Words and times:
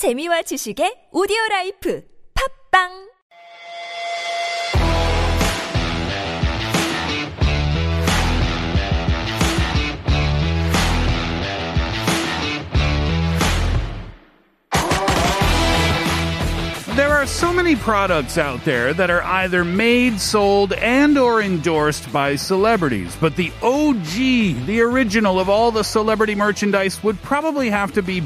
재미와 0.00 0.42
지식의 0.42 1.10
오디오 1.12 1.36
라이프 1.50 2.02
팝빵 2.72 3.10
There 16.96 17.12
are 17.12 17.26
so 17.26 17.52
many 17.52 17.76
products 17.76 18.38
out 18.38 18.64
there 18.64 18.92
that 18.94 19.10
are 19.10 19.22
either 19.22 19.64
made, 19.64 20.18
sold, 20.18 20.72
and 20.72 21.18
or 21.18 21.42
endorsed 21.42 22.10
by 22.12 22.36
celebrities, 22.36 23.16
but 23.20 23.36
the 23.36 23.52
OG, 23.62 24.64
the 24.66 24.80
original 24.80 25.38
of 25.38 25.48
all 25.48 25.70
the 25.70 25.84
celebrity 25.84 26.34
merchandise 26.34 27.02
would 27.04 27.20
probably 27.22 27.70
have 27.70 27.92
to 27.92 28.02
be 28.02 28.20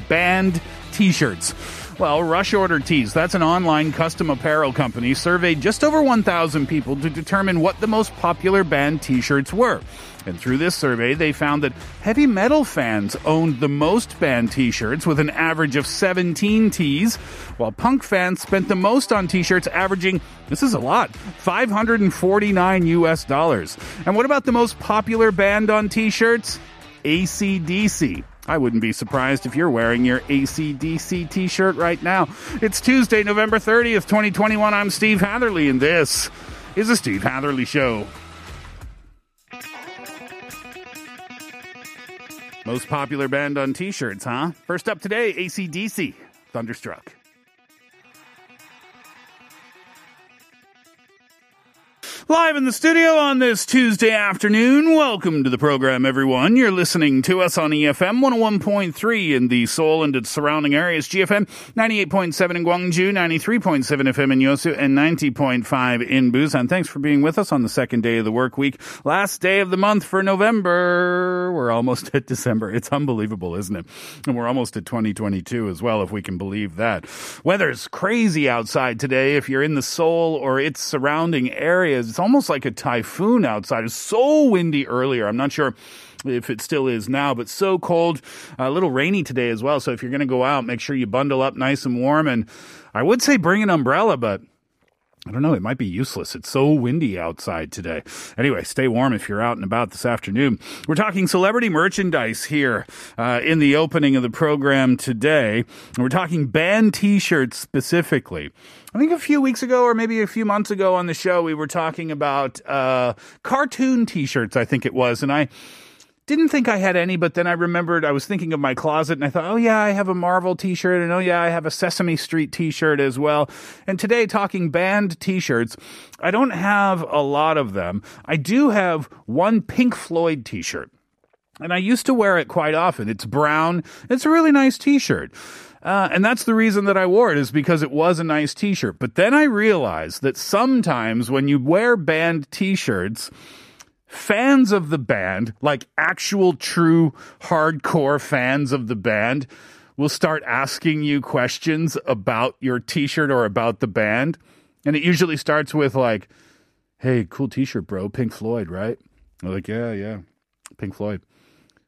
band 0.95 1.13
t-shirts. 1.13 1.55
Well, 1.99 2.23
Rush 2.23 2.55
Order 2.55 2.81
Tees, 2.81 3.13
that's 3.13 3.35
an 3.35 3.43
online 3.43 3.93
custom 3.93 4.31
apparel 4.31 4.73
company, 4.73 5.15
surveyed 5.15 5.61
just 5.61 5.85
over 5.85 6.03
1,000 6.03 6.67
people 6.67 6.97
to 6.97 7.11
determine 7.11 7.61
what 7.61 7.81
the 7.81 7.87
most 7.87 8.13
popular 8.17 8.65
band 8.65 9.03
t-shirts 9.03 9.53
were. 9.53 9.81
And 10.27 10.39
through 10.41 10.59
this 10.59 10.75
survey, 10.75 11.15
they 11.15 11.33
found 11.33 11.63
that 11.63 11.73
heavy 12.01 12.27
metal 12.27 12.65
fans 12.65 13.17
owned 13.25 13.61
the 13.61 13.69
most 13.69 14.19
band 14.19 14.51
t-shirts 14.53 15.07
with 15.07 15.21
an 15.21 15.31
average 15.31 15.77
of 15.77 15.87
17 15.87 16.71
tees, 16.71 17.17
while 17.59 17.73
punk 17.73 18.03
fans 18.03 18.41
spent 18.41 18.69
the 18.69 18.77
most 18.77 19.13
on 19.13 19.29
t-shirts 19.29 19.67
averaging, 19.69 20.21
this 20.49 20.63
is 20.63 20.75
a 20.75 20.81
lot, 20.81 21.15
549 21.15 22.87
US 22.87 23.25
dollars. 23.25 23.77
And 24.07 24.17
what 24.17 24.27
about 24.27 24.45
the 24.45 24.53
most 24.53 24.79
popular 24.79 25.31
band 25.31 25.71
on 25.71 25.89
t-shirts? 25.89 26.59
ACDC. 27.05 28.25
I 28.47 28.59
wouldn't 28.59 28.83
be 28.83 28.93
surprised 28.93 29.47
if 29.47 29.57
you're 29.57 29.71
wearing 29.71 30.05
your 30.05 30.21
ACDC 30.21 31.31
t 31.31 31.49
shirt 31.49 31.77
right 31.77 32.03
now. 32.03 32.29
It's 32.61 32.81
Tuesday, 32.81 33.23
November 33.23 33.59
30th, 33.59 34.07
2021. 34.07 34.75
I'm 34.75 34.91
Steve 34.91 35.21
Hatherley, 35.21 35.69
and 35.69 35.81
this 35.81 36.31
is 36.77 36.89
the 36.89 36.97
Steve 36.97 37.23
Hatherley 37.23 37.65
Show. 37.65 38.07
Most 42.67 42.89
popular 42.89 43.29
band 43.29 43.59
on 43.59 43.73
t 43.73 43.91
shirts, 43.91 44.25
huh? 44.25 44.53
First 44.67 44.89
up 44.89 45.01
today, 45.01 45.33
ACDC, 45.33 46.15
Thunderstruck. 46.53 47.13
Live 52.27 52.57
in 52.57 52.65
the 52.65 52.73
studio 52.73 53.17
on 53.17 53.39
this 53.39 53.67
Tuesday 53.67 54.11
afternoon. 54.11 54.95
Welcome 54.95 55.45
to 55.45 55.51
the 55.51 55.59
program, 55.59 56.07
everyone. 56.07 56.57
You're 56.57 56.71
listening 56.71 57.21
to 57.23 57.43
us 57.43 57.59
on 57.59 57.73
EFM 57.73 58.23
101.3 58.25 59.37
in 59.37 59.49
the 59.49 59.67
Seoul 59.67 60.03
and 60.03 60.17
its 60.17 60.31
surrounding 60.31 60.75
areas, 60.75 61.07
GFM 61.07 61.47
98.7 61.75 62.57
in 62.57 62.65
Gwangju, 62.65 63.13
93.7 63.13 63.85
FM 63.85 64.33
in 64.33 64.39
Yosu, 64.39 64.75
and 64.75 64.97
90.5 64.97 66.09
in 66.09 66.33
Busan. 66.33 66.67
Thanks 66.67 66.89
for 66.89 66.99
being 66.99 67.21
with 67.21 67.39
us 67.39 67.53
on 67.53 67.63
the 67.63 67.69
second 67.69 68.03
day 68.03 68.17
of 68.17 68.25
the 68.25 68.33
work 68.33 68.57
week. 68.57 68.81
Last 69.05 69.43
day 69.43 69.61
of 69.61 69.69
the 69.69 69.77
month 69.77 70.05
for 70.05 70.23
November. 70.23 71.53
We're 71.53 71.71
almost 71.71 72.11
at 72.15 72.27
December. 72.27 72.73
It's 72.73 72.89
unbelievable, 72.89 73.55
isn't 73.55 73.77
it? 73.77 73.85
And 74.27 74.35
we're 74.35 74.49
almost 74.49 74.79
at 74.79 74.87
2022 74.87 75.69
as 75.69 75.83
well, 75.83 76.01
if 76.01 76.11
we 76.11 76.23
can 76.23 76.39
believe 76.39 76.77
that. 76.77 77.05
Weather's 77.45 77.87
crazy 77.87 78.49
outside 78.49 78.99
today. 78.99 79.37
If 79.37 79.51
you're 79.51 79.63
in 79.63 79.75
the 79.75 79.83
Seoul 79.83 80.37
or 80.37 80.59
its 80.59 80.81
surrounding 80.81 81.53
areas, 81.53 82.14
it's 82.15 82.21
almost 82.21 82.49
like 82.49 82.65
a 82.65 82.71
typhoon 82.71 83.45
outside. 83.45 83.83
It's 83.83 83.93
so 83.93 84.45
windy 84.45 84.87
earlier. 84.87 85.27
I'm 85.27 85.37
not 85.37 85.51
sure 85.51 85.75
if 86.25 86.49
it 86.49 86.61
still 86.61 86.87
is 86.87 87.09
now, 87.09 87.35
but 87.35 87.49
so 87.49 87.77
cold, 87.77 88.21
a 88.57 88.71
little 88.71 88.93
rainy 88.93 89.25
today 89.25 89.51
as 89.51 89.65
well. 89.65 89.81
So 89.81 89.91
if 89.91 90.01
you're 90.01 90.13
going 90.13 90.21
to 90.21 90.27
go 90.27 90.45
out, 90.45 90.65
make 90.65 90.79
sure 90.79 90.95
you 90.95 91.09
bundle 91.09 91.43
up 91.43 91.57
nice 91.57 91.85
and 91.85 91.99
warm. 91.99 92.29
And 92.29 92.49
I 92.95 93.03
would 93.03 93.21
say 93.21 93.37
bring 93.37 93.65
an 93.65 93.69
umbrella, 93.69 94.17
but 94.17 94.43
I 95.27 95.31
don't 95.31 95.41
know. 95.41 95.55
It 95.55 95.63
might 95.63 95.79
be 95.79 95.87
useless. 95.87 96.35
It's 96.35 96.51
so 96.51 96.71
windy 96.71 97.19
outside 97.19 97.73
today. 97.73 98.03
Anyway, 98.37 98.63
stay 98.63 98.89
warm 98.89 99.15
if 99.15 99.27
you're 99.27 99.41
out 99.41 99.57
and 99.57 99.65
about 99.65 99.91
this 99.91 100.05
afternoon. 100.05 100.59
We're 100.87 100.97
talking 100.97 101.27
celebrity 101.27 101.71
merchandise 101.71 102.45
here 102.45 102.85
uh, 103.17 103.41
in 103.43 103.59
the 103.59 103.75
opening 103.75 104.17
of 104.17 104.23
the 104.23 104.29
program 104.29 104.99
today. 104.99 105.65
We're 105.97 106.11
talking 106.11 106.49
band 106.49 106.93
t-shirts 106.93 107.57
specifically. 107.57 108.51
I 108.95 108.99
think 108.99 109.13
a 109.13 109.19
few 109.19 109.41
weeks 109.41 109.63
ago 109.63 109.85
or 109.85 109.95
maybe 109.95 110.21
a 110.21 110.27
few 110.27 110.45
months 110.45 110.71
ago 110.71 110.95
on 110.95 111.07
the 111.07 111.15
show, 111.15 111.43
we 111.43 111.55
were 111.55 111.67
talking 111.67 112.11
about 112.11 112.61
uh, 112.69 113.15
cartoon 113.43 114.05
t-shirts, 114.05 114.57
I 114.57 114.67
think 114.67 114.85
it 114.85 114.93
was. 114.93 115.23
And 115.23 115.33
I 115.33 115.49
didn't 116.27 116.49
think 116.49 116.69
I 116.69 116.79
had 116.79 116.97
any, 116.97 117.17
but 117.17 117.35
then 117.35 117.47
I 117.47 117.53
remembered 117.53 118.05
I 118.05 118.13
was 118.13 118.27
thinking 118.27 118.53
of 118.53 118.61
my 118.61 118.75
closet 118.75 119.19
and 119.19 119.25
I 119.25 119.31
thought, 119.31 119.45
oh 119.45 119.57
yeah, 119.57 119.79
I 119.79 119.91
have 119.91 120.09
a 120.09 120.15
Marvel 120.15 120.57
t-shirt 120.57 121.03
and 121.03 121.13
oh 121.13 121.19
yeah, 121.19 121.41
I 121.41 121.51
have 121.51 121.67
a 121.67 121.71
Sesame 121.71 122.17
Street 122.17 122.51
t-shirt 122.51 122.99
as 122.99 123.19
well. 123.19 123.51
And 123.87 123.99
today 123.99 124.27
talking 124.27 124.71
band 124.71 125.21
t-shirts, 125.21 125.77
I 126.21 126.31
don't 126.31 126.51
have 126.51 127.03
a 127.03 127.21
lot 127.21 127.59
of 127.59 127.75
them. 127.75 128.03
I 128.25 128.37
do 128.37 128.71
have 128.71 129.07
one 129.27 129.61
Pink 129.61 129.95
Floyd 129.95 130.47
t-shirt. 130.47 130.91
And 131.61 131.73
I 131.73 131.77
used 131.77 132.07
to 132.07 132.15
wear 132.15 132.39
it 132.39 132.49
quite 132.49 132.75
often. 132.75 133.09
It's 133.09 133.27
brown. 133.27 133.85
It's 134.11 134.25
a 134.25 134.31
really 134.31 134.51
nice 134.51 134.77
t-shirt. 134.77 135.33
Uh, 135.83 136.09
and 136.11 136.25
that's 136.25 136.45
the 136.45 136.55
reason 136.55 136.87
that 136.87 136.97
I 136.97 137.07
wore 137.07 137.31
it 137.31 137.39
is 137.39 137.53
because 137.53 137.83
it 137.83 137.91
was 137.91 138.19
a 138.19 138.25
nice 138.25 138.55
t-shirt. 138.55 138.99
But 138.99 139.15
then 139.15 139.35
I 139.35 139.45
realized 139.45 140.23
that 140.23 140.39
sometimes 140.39 141.31
when 141.31 141.47
you 141.47 141.59
wear 141.59 141.97
band 141.97 142.51
t-shirts, 142.51 143.31
fans 144.15 144.73
of 144.73 144.91
the 144.91 144.99
band, 144.99 145.53
like 145.61 145.87
actual 145.99 146.55
true 146.55 147.13
hardcore 147.41 148.21
fans 148.21 148.73
of 148.73 148.87
the 148.87 148.97
band, 148.97 149.47
will 149.97 150.09
start 150.09 150.43
asking 150.47 151.03
you 151.03 151.21
questions 151.21 151.97
about 152.07 152.57
your 152.61 152.79
t-shirt 152.79 153.31
or 153.31 153.45
about 153.45 153.81
the 153.81 153.87
band. 153.87 154.39
And 154.85 154.97
it 154.97 155.03
usually 155.03 155.37
starts 155.37 155.75
with 155.75 155.95
like, 155.95 156.29
hey, 156.99 157.27
cool 157.29 157.49
t-shirt, 157.49 157.87
bro. 157.87 158.09
Pink 158.09 158.33
Floyd, 158.33 158.71
right? 158.71 158.99
I'm 159.43 159.53
like, 159.53 159.69
yeah, 159.69 159.93
yeah. 159.93 160.19
Pink 160.79 160.95
Floyd. 160.95 161.23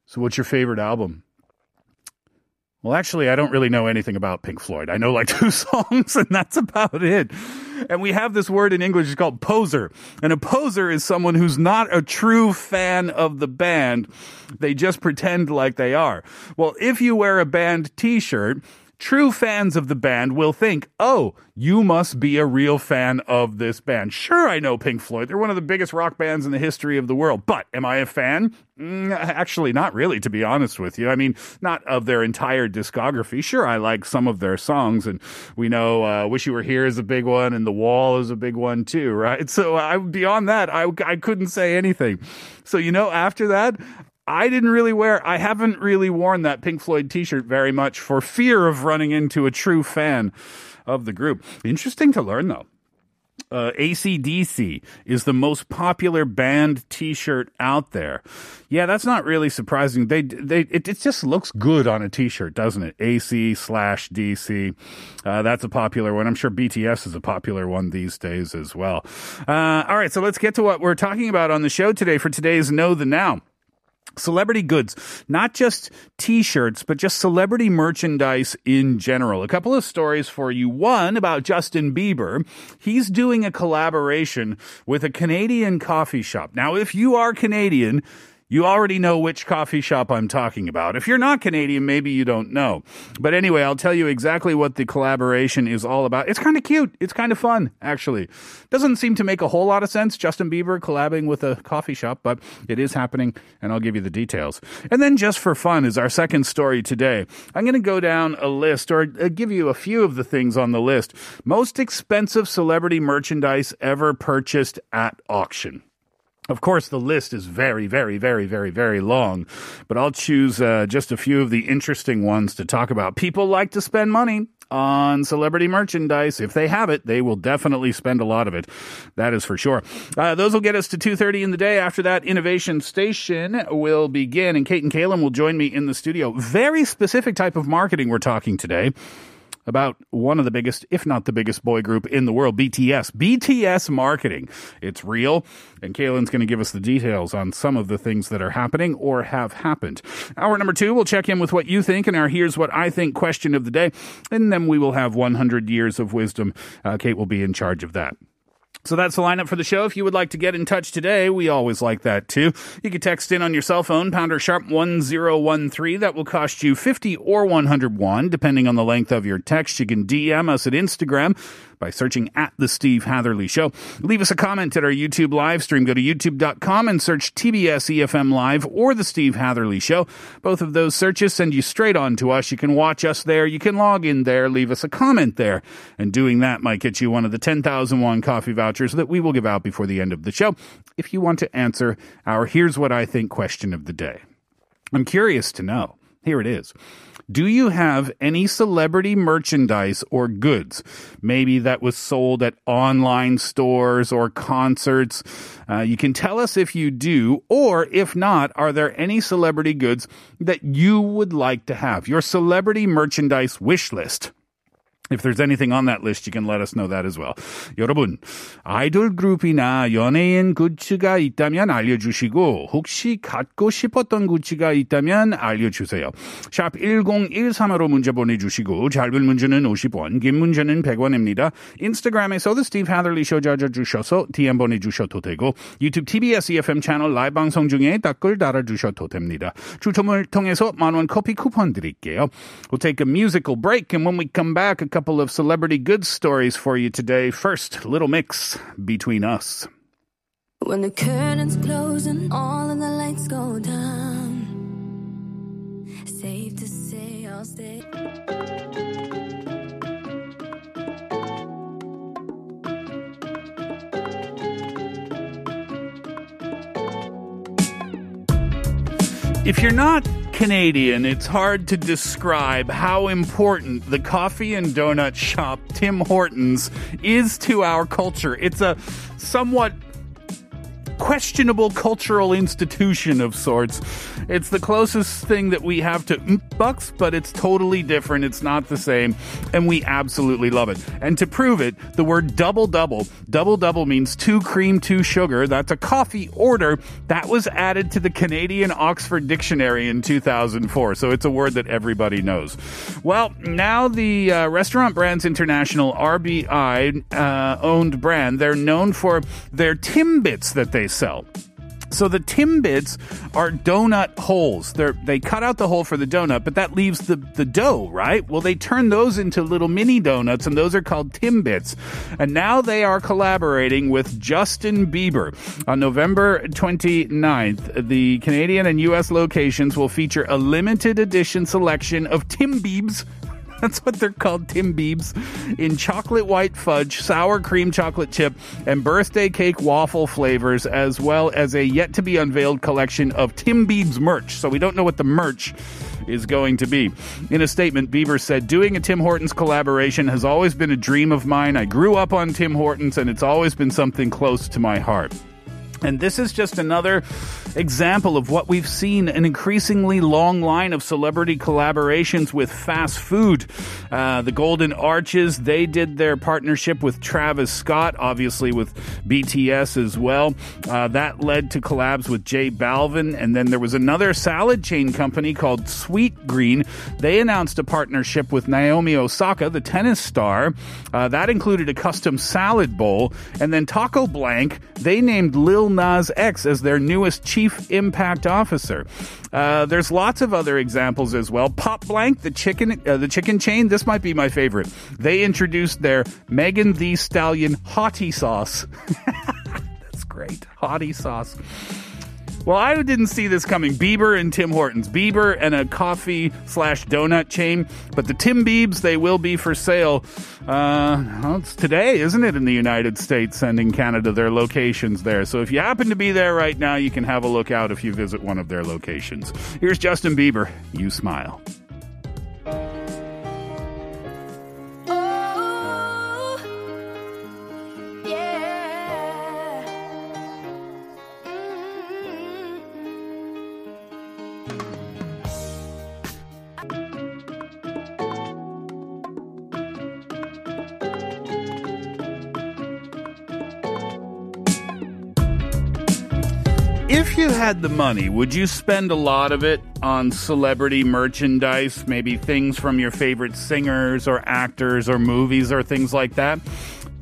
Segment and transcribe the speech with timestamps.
[0.04, 1.24] So what's your favorite album?
[2.86, 4.90] Well, actually, I don't really know anything about Pink Floyd.
[4.90, 7.32] I know like two songs, and that's about it.
[7.90, 9.90] And we have this word in English, it's called poser.
[10.22, 14.06] And a poser is someone who's not a true fan of the band.
[14.60, 16.22] They just pretend like they are.
[16.56, 18.62] Well, if you wear a band t shirt,
[18.98, 23.58] true fans of the band will think, oh, you must be a real fan of
[23.58, 24.12] this band.
[24.12, 25.28] Sure, I know Pink Floyd.
[25.28, 27.46] They're one of the biggest rock bands in the history of the world.
[27.46, 28.54] But am I a fan?
[28.78, 31.08] Mm, actually, not really, to be honest with you.
[31.08, 33.42] I mean, not of their entire discography.
[33.42, 35.20] Sure, I like some of their songs, and
[35.56, 38.30] we know uh, Wish You Were Here is a big one, and The Wall is
[38.30, 39.48] a big one too, right?
[39.56, 42.18] So beyond that, I, I couldn't say anything.
[42.64, 43.80] So, you know, after that,
[44.26, 48.00] I didn't really wear, I haven't really worn that Pink Floyd t shirt very much
[48.00, 50.32] for fear of running into a true fan
[50.86, 51.44] of the group.
[51.64, 52.66] Interesting to learn though.
[53.48, 58.22] Uh, ACDC is the most popular band T-shirt out there.
[58.68, 60.08] Yeah, that's not really surprising.
[60.08, 62.96] They they it, it just looks good on a T-shirt, doesn't it?
[62.98, 64.74] AC slash DC.
[65.24, 66.26] Uh, that's a popular one.
[66.26, 69.06] I'm sure BTS is a popular one these days as well.
[69.46, 72.18] Uh, all right, so let's get to what we're talking about on the show today
[72.18, 73.42] for today's Know the Now
[74.18, 79.42] celebrity goods, not just t-shirts, but just celebrity merchandise in general.
[79.42, 80.68] A couple of stories for you.
[80.68, 82.46] One about Justin Bieber.
[82.78, 84.56] He's doing a collaboration
[84.86, 86.50] with a Canadian coffee shop.
[86.54, 88.02] Now, if you are Canadian,
[88.48, 90.94] you already know which coffee shop I'm talking about.
[90.94, 92.84] If you're not Canadian, maybe you don't know.
[93.18, 96.28] But anyway, I'll tell you exactly what the collaboration is all about.
[96.28, 96.94] It's kind of cute.
[97.00, 98.28] It's kind of fun, actually.
[98.70, 101.94] Doesn't seem to make a whole lot of sense, Justin Bieber collabing with a coffee
[101.94, 102.38] shop, but
[102.68, 104.60] it is happening, and I'll give you the details.
[104.90, 107.26] And then just for fun is our second story today.
[107.54, 110.24] I'm going to go down a list or uh, give you a few of the
[110.24, 111.14] things on the list.
[111.44, 115.82] Most expensive celebrity merchandise ever purchased at auction.
[116.48, 119.46] Of course, the list is very, very, very, very, very long,
[119.88, 123.16] but I'll choose uh, just a few of the interesting ones to talk about.
[123.16, 126.40] People like to spend money on celebrity merchandise.
[126.40, 128.66] If they have it, they will definitely spend a lot of it.
[129.16, 129.82] That is for sure.
[130.16, 131.78] Uh, those will get us to 2.30 in the day.
[131.78, 135.94] After that, Innovation Station will begin, and Kate and Kaylin will join me in the
[135.94, 136.32] studio.
[136.32, 138.92] Very specific type of marketing we're talking today
[139.66, 143.12] about one of the biggest, if not the biggest boy group in the world, BTS.
[143.12, 144.48] BTS marketing.
[144.80, 145.44] It's real.
[145.82, 148.50] And Kaylin's going to give us the details on some of the things that are
[148.50, 150.02] happening or have happened.
[150.36, 152.90] Hour number two, we'll check in with what you think and our Here's What I
[152.90, 153.92] Think question of the day.
[154.30, 156.54] And then we will have 100 years of wisdom.
[156.84, 158.16] Uh, Kate will be in charge of that.
[158.84, 159.84] So that's the lineup for the show.
[159.84, 162.52] If you would like to get in touch today, we always like that too.
[162.82, 166.00] You can text in on your cell phone, pounder sharp 1013.
[166.00, 169.80] That will cost you 50 or 101, depending on the length of your text.
[169.80, 171.36] You can DM us at Instagram
[171.78, 173.70] by searching at The Steve Hatherley Show.
[174.00, 175.84] Leave us a comment at our YouTube live stream.
[175.84, 180.06] Go to youtube.com and search TBS EFM Live or The Steve Hatherley Show.
[180.40, 182.50] Both of those searches send you straight on to us.
[182.50, 183.46] You can watch us there.
[183.46, 185.60] You can log in there, leave us a comment there.
[185.98, 189.32] And doing that might get you one of the 10,001 coffee vouchers that we will
[189.32, 190.54] give out before the end of the show
[190.96, 191.96] if you want to answer
[192.26, 194.20] our Here's What I Think question of the day.
[194.92, 195.96] I'm curious to know.
[196.22, 196.74] Here it is.
[197.30, 200.84] Do you have any celebrity merchandise or goods?
[201.20, 205.24] Maybe that was sold at online stores or concerts.
[205.68, 209.74] Uh, you can tell us if you do, or if not, are there any celebrity
[209.74, 210.06] goods
[210.38, 212.06] that you would like to have?
[212.06, 214.30] Your celebrity merchandise wish list.
[215.10, 217.34] If there's anything on that list, you can let us know that as well.
[217.78, 218.18] 여러분,
[218.64, 226.10] 아이돌 그룹이나 연예인 굿즈가 있다면 알려주시고, 혹시 갖고 싶었던 굿즈가 있다면 알려주세요.
[226.50, 231.52] 샵 1013으로 문자 보내주시고, 짧은 문제는 50원, 긴 문제는 100원입니다.
[231.80, 237.68] 인스타그램에서 The Steve Hatherley Show 찾아주셔서 DM 보내주셔도 되고, 유튜브 TBS EFM 채널 라이브 방송
[237.68, 239.52] 중에 댓글 달아주셔도 됩니다.
[239.80, 242.28] 추첨을 통해서 만원 커피 쿠폰 드릴게요.
[242.70, 246.56] We'll take a musical break, and when we come back, couple of celebrity goods stories
[246.56, 247.30] for you today.
[247.30, 249.68] First, little mix between us.
[250.60, 254.46] When the curtains close and all of the lights go down,
[256.06, 257.82] safe to say I'll stay.
[269.44, 275.58] If you're not Canadian, it's hard to describe how important the coffee and donut shop
[275.72, 276.70] Tim Hortons
[277.02, 278.36] is to our culture.
[278.36, 278.76] It's a
[279.16, 279.72] somewhat
[280.98, 283.80] questionable cultural institution of sorts.
[284.28, 286.18] It's the closest thing that we have to
[286.58, 288.24] bucks, but it's totally different.
[288.24, 289.14] It's not the same,
[289.52, 290.84] and we absolutely love it.
[291.00, 295.46] And to prove it, the word double double, double double means two cream, two sugar.
[295.46, 296.78] That's a coffee order
[297.08, 300.94] that was added to the Canadian Oxford Dictionary in 2004.
[300.94, 302.56] So it's a word that everybody knows.
[303.02, 309.22] Well, now the uh, Restaurant Brands International RBI uh, owned brand, they're known for
[309.52, 311.24] their Timbits that they sell.
[311.90, 312.98] So the Timbits
[313.34, 314.72] are donut holes.
[314.72, 317.88] They they cut out the hole for the donut, but that leaves the, the dough,
[317.90, 318.28] right?
[318.28, 321.76] Well, they turn those into little mini donuts, and those are called Timbits.
[322.18, 325.34] And now they are collaborating with Justin Bieber.
[325.68, 329.10] On November 29th, the Canadian and U.S.
[329.10, 333.04] locations will feature a limited edition selection of Timbits
[333.60, 335.14] that's what they're called, Timbits,
[335.58, 338.34] in chocolate white fudge, sour cream chocolate chip,
[338.66, 343.34] and birthday cake waffle flavors, as well as a yet to be unveiled collection of
[343.36, 344.34] Timbits merch.
[344.34, 345.54] So we don't know what the merch
[346.06, 346.90] is going to be.
[347.30, 351.12] In a statement, Bieber said, Doing a Tim Hortons collaboration has always been a dream
[351.12, 351.56] of mine.
[351.56, 355.14] I grew up on Tim Hortons, and it's always been something close to my heart.
[355.82, 357.02] And this is just another
[357.54, 363.46] example of what we've seen an increasingly long line of celebrity collaborations with fast food.
[363.90, 368.74] Uh, the Golden Arches, they did their partnership with Travis Scott, obviously with
[369.06, 370.34] BTS as well.
[370.68, 373.16] Uh, that led to collabs with J Balvin.
[373.18, 376.66] And then there was another salad chain company called Sweetgreen.
[376.98, 380.54] They announced a partnership with Naomi Osaka, the tennis star.
[380.92, 383.12] Uh, that included a custom salad bowl.
[383.40, 388.26] And then Taco Blank, they named Lil Lil Nas X as their newest chief impact
[388.26, 388.86] officer.
[389.32, 391.50] Uh, there's lots of other examples as well.
[391.50, 393.68] Pop Blank, the chicken, uh, the chicken chain.
[393.68, 394.68] This might be my favorite.
[394.98, 398.66] They introduced their Megan Thee Stallion Hottie Sauce.
[399.82, 401.36] That's great, Hottie Sauce.
[402.46, 403.72] Well, I didn't see this coming.
[403.72, 404.88] Bieber and Tim Hortons.
[404.88, 407.66] Bieber and a coffee slash donut chain.
[407.96, 410.04] But the Tim Biebs, they will be for sale.
[410.46, 415.02] Uh, well, it's today, isn't it, in the United States and in Canada, their locations
[415.02, 415.24] there.
[415.24, 417.72] So if you happen to be there right now, you can have a look out
[417.72, 419.32] if you visit one of their locations.
[419.60, 420.48] Here's Justin Bieber.
[420.72, 421.42] You smile.
[447.46, 452.58] Had the money, would you spend a lot of it on celebrity merchandise, maybe things
[452.58, 456.40] from your favorite singers or actors or movies or things like that?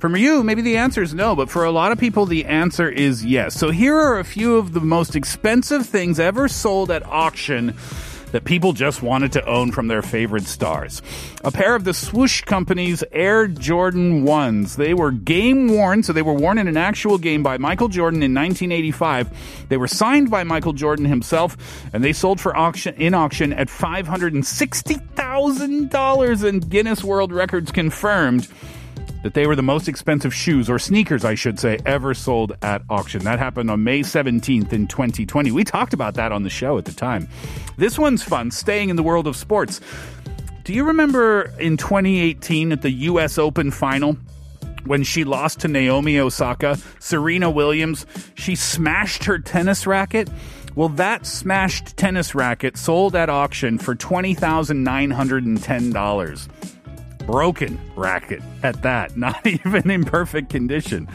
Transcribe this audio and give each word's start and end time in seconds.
For 0.00 0.14
you, 0.14 0.42
maybe 0.42 0.60
the 0.60 0.76
answer 0.76 1.00
is 1.00 1.14
no, 1.14 1.34
but 1.34 1.48
for 1.48 1.64
a 1.64 1.70
lot 1.70 1.92
of 1.92 1.98
people, 1.98 2.26
the 2.26 2.44
answer 2.44 2.86
is 2.86 3.24
yes. 3.24 3.54
So 3.54 3.70
here 3.70 3.96
are 3.96 4.18
a 4.18 4.24
few 4.24 4.56
of 4.56 4.74
the 4.74 4.82
most 4.82 5.16
expensive 5.16 5.86
things 5.86 6.20
ever 6.20 6.46
sold 6.46 6.90
at 6.90 7.02
auction 7.06 7.74
that 8.34 8.44
people 8.44 8.72
just 8.72 9.00
wanted 9.00 9.30
to 9.30 9.46
own 9.46 9.70
from 9.70 9.86
their 9.86 10.02
favorite 10.02 10.42
stars. 10.42 11.00
A 11.44 11.52
pair 11.52 11.76
of 11.76 11.84
the 11.84 11.94
swoosh 11.94 12.42
company's 12.42 13.04
Air 13.12 13.46
Jordan 13.46 14.24
1s. 14.24 14.74
They 14.74 14.92
were 14.92 15.12
game 15.12 15.68
worn, 15.68 16.02
so 16.02 16.12
they 16.12 16.20
were 16.20 16.32
worn 16.32 16.58
in 16.58 16.66
an 16.66 16.76
actual 16.76 17.16
game 17.16 17.44
by 17.44 17.58
Michael 17.58 17.86
Jordan 17.86 18.24
in 18.24 18.34
1985. 18.34 19.68
They 19.68 19.76
were 19.76 19.86
signed 19.86 20.32
by 20.32 20.42
Michael 20.42 20.72
Jordan 20.72 21.04
himself, 21.04 21.56
and 21.92 22.02
they 22.02 22.12
sold 22.12 22.40
for 22.40 22.56
auction 22.56 22.96
in 22.96 23.14
auction 23.14 23.52
at 23.52 23.68
$560,000 23.68 26.44
and 26.44 26.68
Guinness 26.68 27.04
World 27.04 27.30
Records 27.30 27.70
confirmed 27.70 28.48
that 29.24 29.34
they 29.34 29.46
were 29.46 29.56
the 29.56 29.62
most 29.62 29.88
expensive 29.88 30.34
shoes 30.34 30.68
or 30.68 30.78
sneakers, 30.78 31.24
I 31.24 31.34
should 31.34 31.58
say, 31.58 31.78
ever 31.86 32.12
sold 32.12 32.52
at 32.60 32.82
auction. 32.90 33.24
That 33.24 33.38
happened 33.38 33.70
on 33.70 33.82
May 33.82 34.00
17th 34.00 34.70
in 34.70 34.86
2020. 34.86 35.50
We 35.50 35.64
talked 35.64 35.94
about 35.94 36.12
that 36.14 36.30
on 36.30 36.42
the 36.42 36.50
show 36.50 36.76
at 36.76 36.84
the 36.84 36.92
time. 36.92 37.26
This 37.78 37.98
one's 37.98 38.22
fun, 38.22 38.50
staying 38.50 38.90
in 38.90 38.96
the 38.96 39.02
world 39.02 39.26
of 39.26 39.34
sports. 39.34 39.80
Do 40.64 40.74
you 40.74 40.84
remember 40.84 41.50
in 41.58 41.78
2018 41.78 42.70
at 42.70 42.82
the 42.82 42.90
US 42.90 43.38
Open 43.38 43.70
final? 43.70 44.18
When 44.84 45.02
she 45.02 45.24
lost 45.24 45.60
to 45.60 45.68
Naomi 45.68 46.18
Osaka, 46.18 46.76
Serena 46.98 47.50
Williams, 47.50 48.04
she 48.34 48.54
smashed 48.54 49.24
her 49.24 49.38
tennis 49.38 49.86
racket. 49.86 50.28
Well, 50.74 50.90
that 50.90 51.24
smashed 51.24 51.96
tennis 51.96 52.34
racket 52.34 52.76
sold 52.76 53.16
at 53.16 53.30
auction 53.30 53.78
for 53.78 53.94
$20,910 53.94 56.48
broken 57.26 57.78
racket 57.96 58.42
at 58.62 58.82
that, 58.82 59.16
not 59.16 59.46
even 59.46 59.90
in 59.90 60.04
perfect 60.04 60.50
condition. 60.50 61.08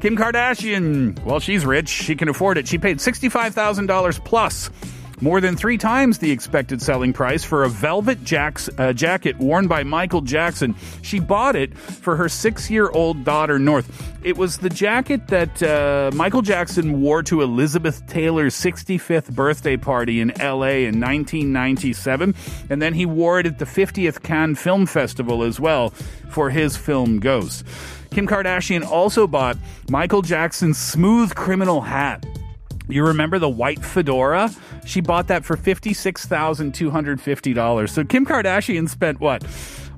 Kim 0.00 0.16
Kardashian, 0.16 1.18
well, 1.24 1.40
she's 1.40 1.64
rich. 1.64 1.88
She 1.88 2.14
can 2.16 2.28
afford 2.28 2.58
it. 2.58 2.68
She 2.68 2.78
paid 2.78 2.98
$65,000 2.98 4.24
plus. 4.24 4.70
More 5.20 5.40
than 5.40 5.56
three 5.56 5.78
times 5.78 6.18
the 6.18 6.30
expected 6.30 6.82
selling 6.82 7.14
price 7.14 7.42
for 7.42 7.64
a 7.64 7.70
velvet 7.70 8.22
jacks, 8.22 8.68
uh, 8.76 8.92
jacket 8.92 9.38
worn 9.38 9.66
by 9.66 9.82
Michael 9.82 10.20
Jackson. 10.20 10.74
She 11.00 11.20
bought 11.20 11.56
it 11.56 11.76
for 11.76 12.16
her 12.16 12.28
six 12.28 12.70
year 12.70 12.90
old 12.90 13.24
daughter, 13.24 13.58
North. 13.58 14.14
It 14.22 14.36
was 14.36 14.58
the 14.58 14.68
jacket 14.68 15.28
that 15.28 15.62
uh, 15.62 16.10
Michael 16.14 16.42
Jackson 16.42 17.00
wore 17.00 17.22
to 17.22 17.40
Elizabeth 17.40 18.06
Taylor's 18.06 18.54
65th 18.54 19.34
birthday 19.34 19.78
party 19.78 20.20
in 20.20 20.34
LA 20.38 20.84
in 20.84 21.00
1997. 21.00 22.34
And 22.68 22.82
then 22.82 22.92
he 22.92 23.06
wore 23.06 23.40
it 23.40 23.46
at 23.46 23.58
the 23.58 23.64
50th 23.64 24.22
Cannes 24.22 24.56
Film 24.56 24.84
Festival 24.84 25.44
as 25.44 25.58
well 25.58 25.90
for 26.28 26.50
his 26.50 26.76
film 26.76 27.20
Ghost. 27.20 27.64
Kim 28.10 28.26
Kardashian 28.26 28.84
also 28.84 29.26
bought 29.26 29.56
Michael 29.88 30.22
Jackson's 30.22 30.76
smooth 30.76 31.34
criminal 31.34 31.80
hat. 31.80 32.24
You 32.88 33.06
remember 33.06 33.38
the 33.38 33.48
white 33.48 33.84
fedora? 33.84 34.50
She 34.84 35.00
bought 35.00 35.28
that 35.28 35.44
for 35.44 35.56
$56,250. 35.56 37.88
So 37.88 38.02
Kim 38.04 38.26
Kardashian 38.26 38.88
spent 38.88 39.20
what? 39.20 39.44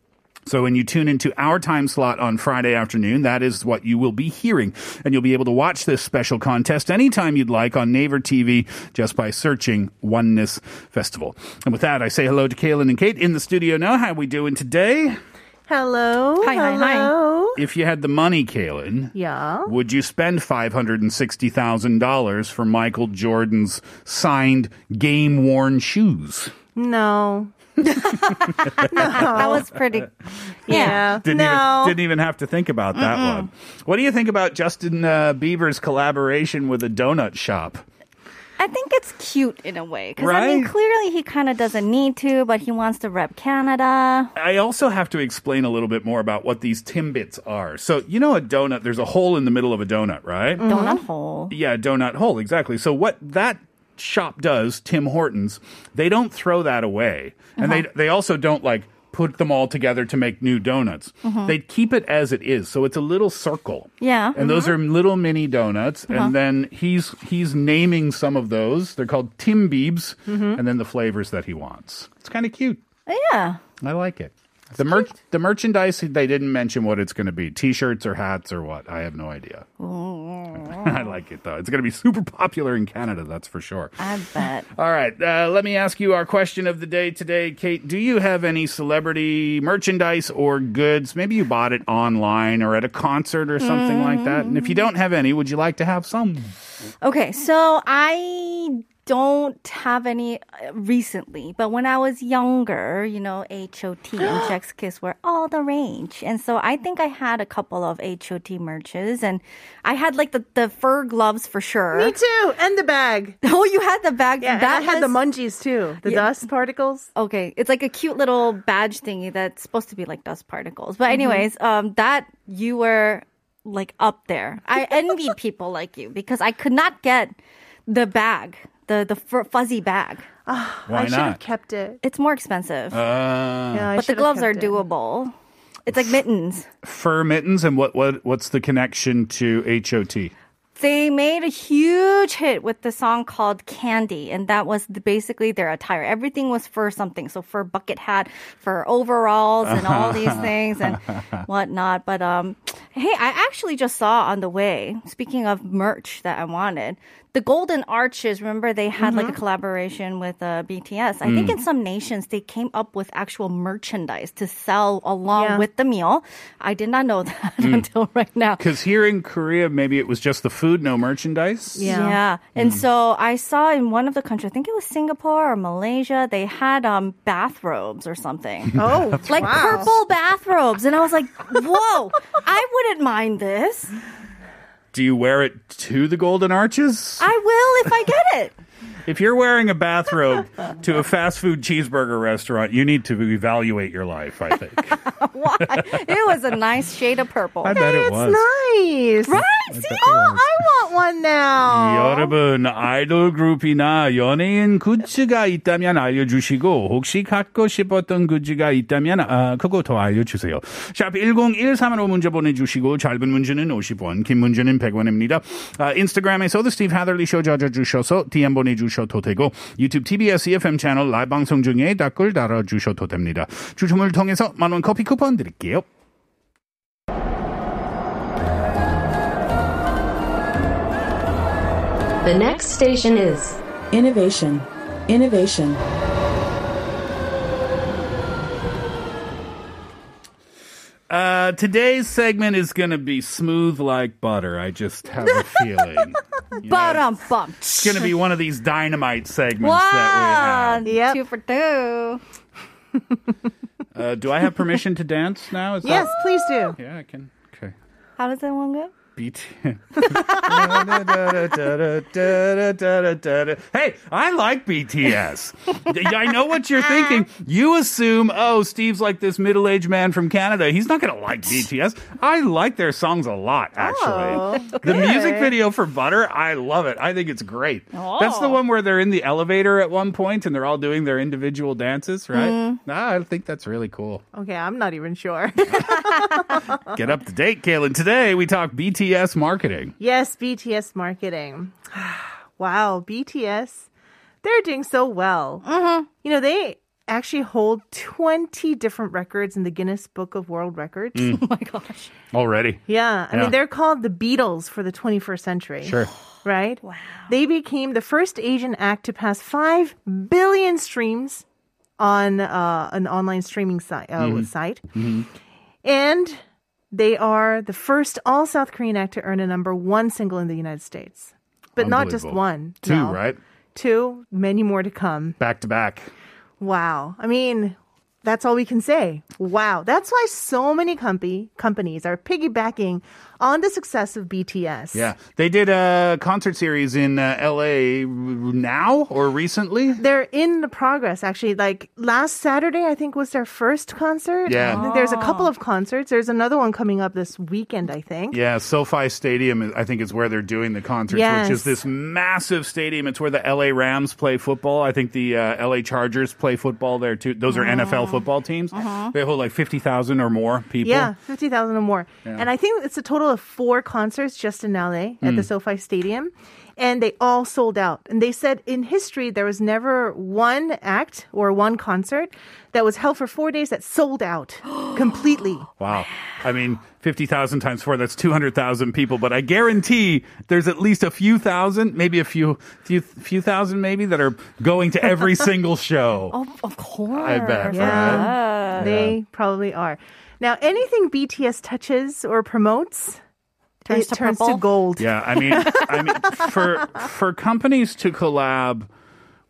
So 0.49 0.63
when 0.63 0.75
you 0.75 0.83
tune 0.85 1.09
into 1.09 1.33
our 1.41 1.59
time 1.59 1.89
slot 1.89 2.19
on 2.19 2.39
Friday 2.39 2.75
afternoon, 2.75 3.21
that 3.23 3.43
is 3.43 3.65
what 3.65 3.85
you 3.85 3.99
will 3.99 4.13
be 4.13 4.29
hearing. 4.31 4.73
And 5.05 5.13
you'll 5.13 5.23
be 5.23 5.35
able 5.35 5.45
to 5.45 5.51
watch 5.51 5.85
this 5.85 6.01
special 6.03 6.39
contest 6.39 6.91
anytime 6.91 7.37
you'd 7.37 7.51
like 7.51 7.77
on 7.77 7.93
Naver 7.93 8.19
TV 8.19 8.67
just 8.95 9.15
by 9.15 9.31
searching 9.31 9.91
Oneness 10.03 10.59
Festival. 10.91 11.37
And 11.65 11.73
with 11.73 11.83
that, 11.83 12.03
I 12.03 12.09
say 12.09 12.25
hello 12.27 12.49
to 12.49 12.57
Kaylin 12.57 12.89
and 12.89 12.97
Kate 12.99 13.19
in 13.19 13.35
the 13.35 13.41
studio 13.41 13.77
now. 13.77 13.99
How 13.99 14.15
we 14.15 14.27
doing 14.27 14.55
today? 14.55 15.17
Hello. 15.69 16.37
Hi, 16.45 16.55
hi, 16.55 16.77
hi. 16.77 17.45
If 17.59 17.77
you 17.77 17.85
had 17.85 18.01
the 18.01 18.09
money, 18.09 18.43
Kaylin, 18.45 19.11
Yeah. 19.13 19.65
would 19.67 19.93
you 19.93 20.01
spend 20.01 20.41
$560,000 20.41 22.49
for 22.51 22.65
Michael 22.65 23.09
Jordan's 23.09 23.83
signed 24.05 24.71
game 24.97 25.45
worn 25.45 25.79
shoes? 25.79 26.49
No. 26.75 27.49
That 28.93 29.49
was 29.49 29.71
pretty. 29.71 30.03
Yeah. 30.67 31.21
Didn't, 31.23 31.39
no. 31.39 31.83
even, 31.83 31.89
didn't 31.91 32.05
even 32.05 32.19
have 32.19 32.37
to 32.39 32.47
think 32.47 32.69
about 32.69 32.97
that 32.97 33.37
one. 33.37 33.51
What 33.85 33.97
do 33.97 34.03
you 34.03 34.13
think 34.13 34.29
about 34.29 34.55
Justin 34.55 35.05
uh, 35.05 35.35
Bieber's 35.35 35.81
collaboration 35.81 36.69
with 36.69 36.83
a 36.83 36.89
donut 36.89 37.37
shop? 37.37 37.79
I 38.61 38.67
think 38.67 38.89
it's 38.93 39.13
cute 39.33 39.61
in 39.63 39.77
a 39.77 39.85
way 39.85 40.15
because 40.15 40.31
I 40.31 40.47
mean, 40.49 40.65
clearly 40.65 41.13
he 41.13 41.23
kind 41.23 41.49
of 41.49 41.57
doesn't 41.57 41.89
need 41.89 42.17
to, 42.19 42.45
but 42.45 42.61
he 42.61 42.73
wants 42.73 42.99
to 43.01 43.11
rep 43.11 43.37
Canada. 43.37 44.31
I 44.37 44.57
also 44.57 44.89
have 44.89 45.09
to 45.11 45.19
explain 45.19 45.65
a 45.65 45.71
little 45.71 45.89
bit 45.89 46.05
more 46.05 46.19
about 46.19 46.45
what 46.45 46.61
these 46.61 46.83
Timbits 46.83 47.39
are. 47.47 47.79
So, 47.79 48.03
you 48.09 48.19
know, 48.19 48.35
a 48.35 48.41
donut, 48.41 48.83
there's 48.83 48.99
a 48.99 49.05
hole 49.05 49.37
in 49.37 49.45
the 49.45 49.53
middle 49.53 49.73
of 49.73 49.81
a 49.81 49.87
donut, 49.87 50.25
right? 50.25 50.59
Donut 50.59 51.05
hole. 51.05 51.49
Yeah, 51.53 51.77
donut 51.77 52.17
hole, 52.17 52.39
exactly. 52.39 52.79
So, 52.79 52.93
what 52.93 53.17
that 53.23 53.59
shop 54.01 54.41
does, 54.41 54.81
Tim 54.81 55.07
Hortons, 55.07 55.61
they 55.95 56.09
don't 56.09 56.33
throw 56.33 56.63
that 56.63 56.85
away. 56.85 57.35
And 57.57 57.73
they, 57.73 57.81
uh-huh. 57.81 57.93
they 57.97 58.09
also 58.09 58.37
don't 58.37 58.63
like 58.63 58.85
put 59.11 59.39
them 59.39 59.51
all 59.51 59.67
together 59.67 60.05
to 60.05 60.17
make 60.17 60.43
new 60.43 60.59
donuts. 60.59 61.13
Uh-huh. 61.25 61.47
They 61.47 61.59
keep 61.59 61.93
it 61.93 62.05
as 62.05 62.33
it 62.33 62.43
is. 62.43 62.69
So, 62.69 62.85
it's 62.85 62.97
a 62.97 63.01
little 63.01 63.31
circle. 63.31 63.91
Yeah. 64.01 64.33
And 64.37 64.49
those 64.49 64.65
uh-huh. 64.65 64.75
are 64.75 64.79
little 64.79 65.17
mini 65.17 65.47
donuts, 65.47 66.05
and 66.05 66.35
then 66.35 66.69
he's 66.71 67.15
he's 67.23 67.55
naming 67.55 68.13
some 68.13 68.37
of 68.37 68.49
those. 68.49 68.95
They're 68.95 69.07
called 69.07 69.37
Tim 69.39 69.69
Biebs, 69.69 70.15
mm-hmm. 70.27 70.59
and 70.59 70.69
then 70.69 70.79
the 70.79 70.85
flavors 70.85 71.31
that 71.31 71.47
he 71.47 71.55
wants. 71.55 72.09
It's 72.21 72.29
kind 72.29 72.47
of 72.47 72.53
cute. 72.53 72.81
Yeah. 73.33 73.57
I 73.83 73.93
like 73.93 74.21
it. 74.21 74.33
The 74.77 74.85
merch, 74.85 75.11
the 75.31 75.39
merchandise, 75.39 76.01
they 76.01 76.27
didn't 76.27 76.53
mention 76.53 76.85
what 76.85 76.99
it's 76.99 77.13
going 77.13 77.27
to 77.27 77.33
be: 77.33 77.51
t-shirts 77.51 78.05
or 78.05 78.15
hats 78.15 78.53
or 78.53 78.63
what. 78.63 78.89
I 78.89 79.01
have 79.01 79.15
no 79.15 79.31
idea. 79.31 79.67
I 79.81 81.03
like 81.03 81.33
it 81.33 81.43
though. 81.45 81.57
It's 81.57 81.71
going 81.71 81.79
to 81.79 81.83
be 81.83 81.91
super 81.91 82.23
popular 82.23 82.77
in 82.77 82.87
Canada, 82.87 83.25
that's 83.25 83.49
for 83.49 83.61
sure. 83.61 83.91
I 83.99 84.21
bet. 84.35 84.65
All 84.79 84.91
right, 84.91 85.15
uh, 85.21 85.49
let 85.51 85.65
me 85.65 85.77
ask 85.77 86.01
you 86.01 86.13
our 86.13 86.27
question 86.27 86.67
of 86.67 86.81
the 86.81 86.87
day 86.87 87.11
today, 87.11 87.53
Kate. 87.53 87.87
Do 87.89 87.97
you 87.99 88.19
have 88.19 88.45
any 88.45 88.67
celebrity 88.67 89.61
merchandise 89.61 90.31
or 90.31 90.61
goods? 90.61 91.17
Maybe 91.17 91.35
you 91.35 91.45
bought 91.45 91.73
it 91.73 91.83
online 91.89 92.63
or 92.63 92.75
at 92.77 92.85
a 92.85 92.89
concert 92.89 93.51
or 93.51 93.59
something 93.59 94.03
like 94.03 94.25
that. 94.25 94.45
And 94.45 94.59
if 94.59 94.69
you 94.69 94.75
don't 94.75 94.97
have 94.97 95.13
any, 95.13 95.33
would 95.33 95.49
you 95.49 95.57
like 95.57 95.77
to 95.79 95.85
have 95.85 96.05
some? 96.05 96.37
Okay, 97.03 97.33
so 97.33 97.83
I 97.87 98.85
don't 99.09 99.67
have 99.69 100.07
any 100.07 100.39
uh, 100.41 100.73
recently, 100.75 101.55
but 101.57 101.71
when 101.71 101.87
I 101.87 101.97
was 101.99 102.23
younger, 102.23 103.05
you 103.05 103.19
know, 103.21 103.45
HOT 103.51 104.13
and 104.13 104.45
Sechs 104.47 104.73
Kies 104.73 105.01
were 105.01 105.17
all 105.25 105.49
the 105.49 105.63
rage. 105.63 106.23
And 106.23 106.41
so 106.41 106.61
I 106.63 106.77
think 106.77 107.01
I 107.01 107.07
had 107.07 107.41
a 107.41 107.47
couple 107.47 107.83
of 107.83 107.99
HOT 108.01 108.51
merches 108.61 109.23
and 109.23 109.41
I 109.85 109.95
had 109.95 110.15
like 110.15 110.33
the, 110.33 110.45
the 110.55 110.69
fur 110.69 111.05
gloves 111.05 111.47
for 111.47 111.61
sure. 111.61 111.97
Me 112.05 112.13
too. 112.13 112.53
And 112.61 112.77
the 112.79 112.85
bag. 112.85 113.37
Oh, 113.59 113.65
you 113.65 113.81
had 113.81 114.01
the 114.05 114.13
bag. 114.13 114.43
Yeah, 114.43 114.59
that 114.59 114.83
I 114.83 114.85
had 114.85 115.03
the 115.03 115.09
munchies 115.09 115.61
too. 115.61 115.97
The 116.03 116.11
Yeah. 116.13 116.29
dust 116.29 116.47
particles. 116.49 117.11
Okay, 117.17 117.55
it's 117.57 117.69
like 117.69 117.83
a 117.83 117.89
cute 117.89 118.17
little 118.17 118.53
badge 118.53 119.01
thingy 119.01 119.33
that's 119.33 119.63
supposed 119.63 119.89
to 119.89 119.97
be 119.97 120.05
like 120.05 120.23
dust 120.23 120.47
particles. 120.47 120.95
Mm-hmm. 120.95 121.03
But 121.03 121.11
anyways, 121.11 121.57
um, 121.61 121.95
that 121.95 122.27
you 122.47 122.77
were 122.77 123.23
like 123.65 123.95
up 123.99 124.29
there. 124.29 124.61
I 124.67 124.87
envy 124.91 125.29
people 125.37 125.73
like 125.73 125.97
you 125.97 126.09
because 126.11 126.41
I 126.41 126.53
could 126.53 126.73
not 126.73 127.03
get 127.03 127.31
the 127.89 128.07
bag, 128.07 128.57
the 128.89 129.05
the 129.09 129.15
fur, 129.17 129.45
fuzzy 129.45 129.81
bag. 129.81 130.19
Why 130.45 130.67
I 130.89 131.05
should 131.05 131.13
have 131.15 131.31
not? 131.33 131.41
kept 131.41 131.73
it. 131.73 132.01
It's 132.03 132.19
more 132.19 132.33
expensive, 132.33 132.93
Uh, 132.93 132.97
Yeah, 133.77 133.97
but 133.97 134.07
the 134.07 134.15
gloves 134.15 134.43
are 134.43 134.53
kept 134.55 134.65
it. 134.65 134.69
doable. 134.71 135.33
It's 135.87 135.97
like 135.97 136.07
mittens. 136.09 136.67
fur 136.85 137.23
mittens, 137.25 137.65
and 137.65 137.77
what, 137.77 137.95
what 137.95 138.25
what's 138.25 138.49
the 138.51 138.61
connection 138.61 139.27
to 139.41 139.63
HOT? 139.65 140.31
They 140.81 141.11
made 141.11 141.43
a 141.43 141.49
huge 141.49 142.35
hit 142.35 142.63
with 142.63 142.83
the 142.83 142.93
song 142.93 143.25
called 143.25 143.67
Candy, 143.67 144.31
and 144.31 144.47
that 144.47 144.65
was 144.65 144.87
the, 144.87 145.01
basically 145.01 145.51
their 145.51 145.73
attire. 145.73 146.05
Everything 146.05 146.51
was 146.51 146.69
for 146.69 146.89
something. 146.93 147.29
So 147.29 147.43
for 147.43 147.65
bucket 147.65 147.99
hat, 147.99 148.29
for 148.61 148.89
overalls, 148.89 149.67
and 149.67 149.87
all 149.89 150.13
these 150.13 150.33
things 150.41 150.81
and 150.81 150.97
whatnot. 151.47 152.05
But 152.07 152.23
um, 152.23 152.55
Hey, 152.99 153.15
I 153.19 153.29
actually 153.47 153.77
just 153.77 153.97
saw 153.97 154.25
on 154.27 154.41
the 154.41 154.49
way, 154.49 154.97
speaking 155.07 155.47
of 155.47 155.65
merch 155.65 156.21
that 156.23 156.39
I 156.39 156.45
wanted, 156.45 156.97
the 157.35 157.41
Golden 157.43 157.85
Arches. 157.87 158.41
Remember, 158.41 158.73
they 158.73 158.89
had 158.89 159.15
like 159.15 159.29
a 159.29 159.33
collaboration 159.33 160.19
with 160.19 160.43
uh, 160.43 160.65
BTS. 160.65 161.21
I 161.21 161.29
think 161.35 161.51
in 161.51 161.59
some 161.61 161.85
nations, 161.85 162.29
they 162.29 162.41
came 162.41 162.71
up 162.75 162.97
with 162.97 163.11
actual 163.13 163.49
merchandise 163.49 164.33
to 164.41 164.47
sell 164.49 165.01
along 165.05 165.45
Yeah. 165.45 165.59
with 165.59 165.77
the 165.77 165.85
meal. 165.85 166.25
I 166.61 166.73
did 166.75 166.89
not 166.89 167.05
know 167.07 167.23
that 167.29 167.55
until 167.59 168.09
right 168.15 168.35
now. 168.35 168.57
Because 168.57 168.81
here 168.81 169.07
in 169.07 169.23
Korea, 169.23 169.69
maybe 169.69 169.99
it 170.01 170.09
was 170.09 170.19
just 170.21 170.43
the 170.43 170.51
food, 170.51 170.83
no 170.83 170.97
merchandise. 170.97 171.77
Yeah. 171.81 172.09
yeah. 172.09 172.37
And 172.57 172.73
so 172.75 173.15
I 173.19 173.37
saw 173.37 173.71
in 173.73 173.91
one 173.93 174.09
of 174.09 174.15
the 174.15 174.23
countries, 174.23 174.51
I 174.51 174.55
think 174.55 174.67
it 174.67 174.75
was 174.75 174.85
Singapore 174.85 175.53
or 175.53 175.57
Malaysia, 175.57 176.27
they 176.31 176.47
had 176.47 176.85
um, 176.87 177.15
bathrobes 177.25 178.07
or 178.07 178.15
something. 178.17 178.73
Oh, 178.81 179.21
like 179.29 179.43
wow. 179.45 179.61
purple 179.77 180.07
bathrobes. 180.07 180.85
And 180.87 180.97
I 180.97 181.01
was 181.01 181.13
like, 181.13 181.27
whoa, 181.53 182.11
I 182.47 182.67
wouldn't 182.89 183.05
mind 183.05 183.39
this. 183.39 183.87
Do 184.93 185.03
you 185.05 185.15
wear 185.15 185.43
it 185.43 185.69
to 185.69 186.09
the 186.09 186.17
Golden 186.17 186.51
Arches? 186.51 187.19
I 187.21 187.41
will 187.45 187.87
if 187.87 187.93
I 187.93 188.05
get 188.05 188.45
it 188.45 188.53
If 189.08 189.20
you're 189.20 189.36
wearing 189.36 189.70
a 189.70 189.76
bathrobe 189.76 190.48
to 190.84 190.98
a 190.98 191.04
fast 191.04 191.40
food 191.40 191.62
cheeseburger 191.62 192.22
restaurant, 192.22 192.72
you 192.72 192.86
need 192.86 193.04
to 193.06 193.22
evaluate 193.22 193.92
your 193.92 194.06
life, 194.06 194.42
I 194.42 194.56
think. 194.56 194.72
Why? 195.34 195.58
It 196.08 196.26
was 196.28 196.46
a 196.46 196.56
nice 196.56 196.96
shade 196.96 197.20
of 197.20 197.28
purple. 197.30 197.64
I 197.66 197.74
bet 197.74 197.94
it 197.96 198.00
It's 198.08 198.12
was. 198.12 198.32
nice. 198.32 199.28
Right? 199.28 199.44
See? 199.74 199.82
Oh, 200.08 200.38
I 200.38 200.52
want 200.64 200.94
one 200.94 201.22
now. 201.22 202.14
여러분 202.16 202.66
아이돌 202.66 203.34
그룹이나 203.34 204.16
연예인 204.16 204.80
굿즈가 204.80 205.48
있다면 205.48 205.98
알려주시고 205.98 206.90
혹시 206.92 207.24
갖고 207.24 207.68
싶었던 207.68 208.28
굿즈가 208.28 208.72
있다면 208.72 209.20
아, 209.20 209.56
그거 209.58 209.82
더 209.84 209.98
알려주세요. 210.00 210.60
샵 210.94 211.14
1013으로 211.14 212.08
문자 212.08 212.30
보내주시고 212.30 212.98
짧은 213.00 213.28
문제는 213.28 213.68
50원 213.68 214.24
긴 214.24 214.38
문제는 214.38 214.80
100원입니다. 214.80 215.42
아, 215.80 215.92
인스타그램에서도 215.94 216.70
스티브 216.70 216.94
하들리 216.96 217.26
쇼 217.26 217.42
찾아주셔서 217.42 218.26
DM 218.30 218.54
보내주 218.54 218.88
셔도 218.99 219.21
되고 219.21 219.53
유튜브 219.79 220.05
TBS 220.05 220.51
EFM 220.51 220.79
채널 220.79 221.11
라이브 221.11 221.31
방송 221.31 221.63
중에 221.63 221.95
댓글 221.95 222.33
달아주셔도 222.33 223.07
됩니다. 223.07 223.47
추첨을 223.77 224.13
통해서 224.13 224.53
만원 224.57 224.83
커피 224.83 225.05
쿠폰 225.05 225.37
드릴게요. 225.37 225.83
The 232.25 232.37
next 232.37 232.75
station 232.75 233.17
is 233.17 233.59
Innovation. 233.91 234.61
Innovation. 235.09 235.98
Uh, 241.11 241.53
today's 241.53 242.07
segment 242.07 242.55
is 242.57 242.73
going 242.75 242.91
to 242.91 242.99
be 242.99 243.21
smooth 243.23 243.81
like 243.81 244.21
butter. 244.21 244.61
I 244.61 244.71
just 244.71 245.09
have 245.09 245.29
a 245.29 245.45
feeling. 245.45 246.15
You 246.51 246.61
know, 246.63 246.69
But 246.71 246.97
um, 246.97 247.19
bum. 247.29 247.55
It's 247.59 247.85
going 247.85 247.97
to 247.99 248.03
be 248.03 248.15
one 248.15 248.33
of 248.33 248.39
these 248.39 248.59
dynamite 248.59 249.27
segments 249.27 249.69
Wow. 249.69 249.91
that 249.93 250.83
we 250.83 250.97
have. 250.97 251.15
Yep. 251.15 251.15
Two 251.15 251.25
for 251.27 251.37
two. 251.37 252.21
Uh, 253.95 254.15
do 254.15 254.33
I 254.33 254.39
have 254.41 254.55
permission 254.55 254.95
to 254.95 255.05
dance 255.05 255.53
now? 255.53 255.75
Is 255.75 255.85
Yes, 255.85 256.07
That, 256.07 256.17
please 256.23 256.41
do. 256.49 256.75
yeah, 256.83 256.97
I 256.97 257.03
can. 257.03 257.31
Okay. 257.55 257.75
How 258.17 258.29
does 258.29 258.39
that 258.39 258.53
one 258.55 258.73
go? 258.73 258.89
Beat. 259.19 259.45
hey, 259.65 259.75
I 264.13 264.31
like 264.31 264.65
BTS. 264.65 265.55
I 266.15 266.27
know 266.31 266.45
what 266.45 266.71
you're 266.71 266.85
thinking. 266.85 267.27
You 267.45 267.77
assume, 267.79 268.31
oh, 268.33 268.63
Steve's 268.63 269.01
like 269.01 269.19
this 269.19 269.41
middle 269.41 269.67
aged 269.67 269.89
man 269.89 270.13
from 270.13 270.29
Canada. 270.29 270.71
He's 270.71 270.87
not 270.87 271.01
going 271.01 271.13
to 271.13 271.19
like 271.19 271.43
BTS. 271.43 271.99
I 272.23 272.43
like 272.43 272.77
their 272.77 272.93
songs 272.93 273.27
a 273.27 273.33
lot, 273.33 273.73
actually. 273.75 274.07
Oh, 274.07 274.59
the 274.85 274.95
music 274.95 275.41
video 275.41 275.73
for 275.73 275.85
Butter, 275.85 276.31
I 276.31 276.55
love 276.55 276.87
it. 276.87 276.97
I 277.01 277.13
think 277.13 277.29
it's 277.29 277.43
great. 277.43 277.91
That's 277.91 278.39
the 278.39 278.49
one 278.49 278.69
where 278.69 278.83
they're 278.83 279.01
in 279.01 279.11
the 279.11 279.25
elevator 279.25 279.81
at 279.81 279.91
one 279.91 280.13
point 280.13 280.47
and 280.47 280.55
they're 280.55 280.65
all 280.65 280.79
doing 280.79 281.03
their 281.03 281.19
individual 281.19 281.75
dances, 281.75 282.29
right? 282.29 282.79
Ah, 282.89 283.15
I 283.15 283.23
think 283.25 283.47
that's 283.47 283.67
really 283.67 283.89
cool. 283.89 284.23
Okay, 284.37 284.55
I'm 284.55 284.79
not 284.79 284.95
even 284.95 285.17
sure. 285.17 285.53
Get 286.97 287.11
up 287.11 287.27
to 287.27 287.33
date, 287.33 287.63
Kaylin. 287.63 287.97
Today 287.97 288.37
we 288.37 288.47
talk 288.47 288.77
BTS 289.17 289.37
marketing. 289.37 289.95
yes, 289.99 290.37
BTS 290.37 290.95
marketing. 290.97 291.73
wow, 292.59 293.05
BTS, 293.07 293.89
they're 294.43 294.63
doing 294.63 294.85
so 294.85 295.07
well. 295.07 295.63
You 296.23 296.31
know, 296.31 296.41
they 296.41 296.77
actually 297.07 297.43
hold 297.43 297.81
20 297.93 298.75
different 298.75 299.13
records 299.13 299.57
in 299.57 299.63
the 299.63 299.71
Guinness 299.71 300.07
Book 300.07 300.35
of 300.35 300.49
World 300.51 300.77
Records. 300.77 301.15
Oh 301.41 301.47
my 301.49 301.57
gosh. 301.57 302.11
Already. 302.35 302.79
Yeah, 302.87 303.29
I 303.31 303.37
Yeah. 303.37 303.43
mean, 303.43 303.51
they're 303.51 303.67
called 303.67 304.03
the 304.03 304.11
Beatles 304.11 304.69
for 304.69 304.83
the 304.83 304.93
21st 304.93 305.41
century. 305.41 305.83
Sure. 305.85 306.09
Right? 306.45 306.83
Wow. 306.83 306.95
They 307.31 307.45
became 307.47 307.93
the 307.95 308.01
first 308.01 308.39
Asian 308.39 308.75
act 308.77 309.05
to 309.07 309.13
pass 309.13 309.43
5 309.43 309.95
billion 310.31 310.79
streams 310.79 311.45
on 311.99 312.41
uh, 312.41 312.89
an 312.93 313.07
online 313.09 313.43
streaming 313.43 313.81
site. 313.81 314.09
Uh, 314.11 314.29
Mm-hmm. 314.29 314.45
site. 314.45 314.81
And 315.85 316.39
they 316.91 317.17
are 317.17 317.63
the 317.63 317.73
first 317.73 318.19
all 318.25 318.47
South 318.47 318.73
Korean 318.73 318.97
act 318.97 319.15
to 319.15 319.23
earn 319.23 319.41
a 319.41 319.47
number 319.47 319.75
one 319.75 320.11
single 320.11 320.39
in 320.39 320.49
the 320.49 320.57
United 320.57 320.83
States. 320.83 321.35
But 321.75 321.89
not 321.89 322.11
just 322.11 322.27
one. 322.27 322.75
Two, 322.83 322.95
no. 322.95 323.13
right? 323.13 323.37
Two, 323.75 324.27
many 324.33 324.65
more 324.65 324.83
to 324.83 324.91
come. 324.91 325.37
Back 325.39 325.61
to 325.61 325.69
back. 325.69 326.03
Wow. 326.59 327.15
I 327.21 327.29
mean, 327.29 327.77
that's 328.25 328.45
all 328.45 328.55
we 328.55 328.65
can 328.65 328.81
say. 328.81 329.23
Wow. 329.39 329.85
That's 329.85 330.11
why 330.11 330.27
so 330.29 330.75
many 330.75 330.97
company, 330.97 331.51
companies 331.57 332.05
are 332.05 332.17
piggybacking 332.17 333.03
on 333.41 333.61
the 333.61 333.71
success 333.71 334.17
of 334.17 334.27
BTS. 334.27 334.95
Yeah. 334.95 335.15
They 335.37 335.49
did 335.49 335.69
a 335.69 336.19
concert 336.21 336.57
series 336.57 336.97
in 336.97 337.19
uh, 337.19 337.39
LA 337.41 338.05
now 338.07 339.07
or 339.11 339.31
recently. 339.31 339.93
They're 339.93 340.29
in 340.33 340.61
the 340.61 340.69
progress, 340.69 341.23
actually. 341.23 341.55
Like 341.55 341.91
last 341.97 342.39
Saturday, 342.39 342.85
I 342.85 342.97
think 342.97 343.15
was 343.15 343.31
their 343.31 343.45
first 343.45 343.95
concert. 343.95 344.51
Yeah. 344.51 344.77
I 344.77 344.83
think 344.83 344.95
There's 344.95 345.13
a 345.13 345.19
couple 345.19 345.47
of 345.47 345.61
concerts. 345.61 346.11
There's 346.11 346.29
another 346.29 346.59
one 346.59 346.73
coming 346.73 347.01
up 347.01 347.15
this 347.15 347.39
weekend, 347.39 347.91
I 347.91 348.01
think. 348.01 348.35
Yeah, 348.35 348.59
SoFi 348.59 349.09
Stadium, 349.09 349.73
I 349.77 349.85
think, 349.85 350.01
is 350.01 350.13
where 350.13 350.29
they're 350.29 350.43
doing 350.43 350.73
the 350.73 350.83
concerts, 350.83 351.23
which 351.23 351.51
is 351.51 351.63
this 351.63 351.85
massive 351.85 352.67
stadium. 352.67 353.07
It's 353.07 353.21
where 353.21 353.31
the 353.31 353.43
LA 353.45 353.67
Rams 353.67 354.15
play 354.15 354.37
football. 354.37 354.83
I 354.83 354.91
think 354.93 355.13
the 355.13 355.37
uh, 355.37 355.69
LA 355.69 355.83
Chargers 355.83 356.35
play 356.35 356.57
football 356.57 356.99
there 356.99 357.15
too. 357.15 357.35
Those 357.35 357.57
are 357.57 357.63
NFL 357.63 358.08
football 358.09 358.41
teams. 358.43 358.71
They 359.13 359.23
hold 359.25 359.39
like 359.39 359.53
50,000 359.53 360.21
or 360.21 360.31
more 360.31 360.65
people. 360.71 360.93
Uh-huh. 360.93 361.15
Yeah, 361.19 361.35
50,000 361.35 361.77
or 361.77 361.81
more. 361.81 362.07
And 362.25 362.49
I 362.51 362.57
think 362.57 362.85
it's 362.85 362.99
a 362.99 363.03
total 363.03 363.29
of 363.29 363.41
four 363.41 363.83
concerts 363.83 364.37
just 364.37 364.65
in 364.65 364.73
LA 364.73 365.17
at 365.23 365.31
Hmm. 365.31 365.37
the 365.37 365.43
SoFi 365.43 365.77
Stadium. 365.77 366.31
And 366.77 367.03
they 367.03 367.15
all 367.21 367.45
sold 367.45 367.77
out. 367.77 368.01
And 368.09 368.23
they 368.23 368.31
said 368.31 368.63
in 368.65 368.85
history, 368.85 369.31
there 369.31 369.45
was 369.45 369.61
never 369.61 370.13
one 370.13 370.79
act 370.81 371.27
or 371.33 371.53
one 371.53 371.77
concert 371.77 372.29
that 372.71 372.85
was 372.85 372.99
held 372.99 373.17
for 373.19 373.27
four 373.27 373.51
days 373.51 373.71
that 373.71 373.83
sold 373.83 374.23
out 374.23 374.61
completely. 374.97 375.59
Wow. 375.81 376.05
I 376.45 376.53
mean, 376.53 376.79
50,000 377.01 377.61
times 377.61 377.83
four, 377.83 377.97
that's 377.97 378.17
200,000 378.17 378.93
people. 378.93 379.19
But 379.19 379.33
I 379.33 379.41
guarantee 379.41 380.25
there's 380.49 380.67
at 380.67 380.81
least 380.81 381.03
a 381.05 381.11
few 381.11 381.39
thousand, 381.39 381.95
maybe 381.97 382.19
a 382.19 382.25
few, 382.25 382.59
few, 382.85 383.01
few 383.01 383.41
thousand 383.41 383.81
maybe 383.81 384.05
that 384.07 384.21
are 384.21 384.35
going 384.63 384.91
to 384.93 385.05
every 385.05 385.35
single 385.51 385.77
show. 385.77 386.31
Oh, 386.33 386.57
of 386.65 386.77
course. 386.77 387.21
I 387.21 387.39
bet, 387.39 387.75
Yeah. 387.75 388.77
right? 388.79 388.85
They 388.85 389.25
probably 389.33 389.73
are. 389.75 389.97
Now, 390.41 390.57
anything 390.61 391.11
BTS 391.11 391.61
touches 391.63 392.25
or 392.25 392.43
promotes, 392.43 393.21
Turns 393.85 394.05
it 394.07 394.09
to 394.11 394.15
turns 394.17 394.39
purple? 394.39 394.55
to 394.55 394.61
gold. 394.61 395.01
Yeah, 395.01 395.23
I 395.25 395.35
mean, 395.39 395.53
I 395.89 396.03
mean, 396.03 396.15
for 396.51 396.87
for 397.09 397.33
companies 397.33 397.95
to 397.97 398.13
collab 398.13 398.87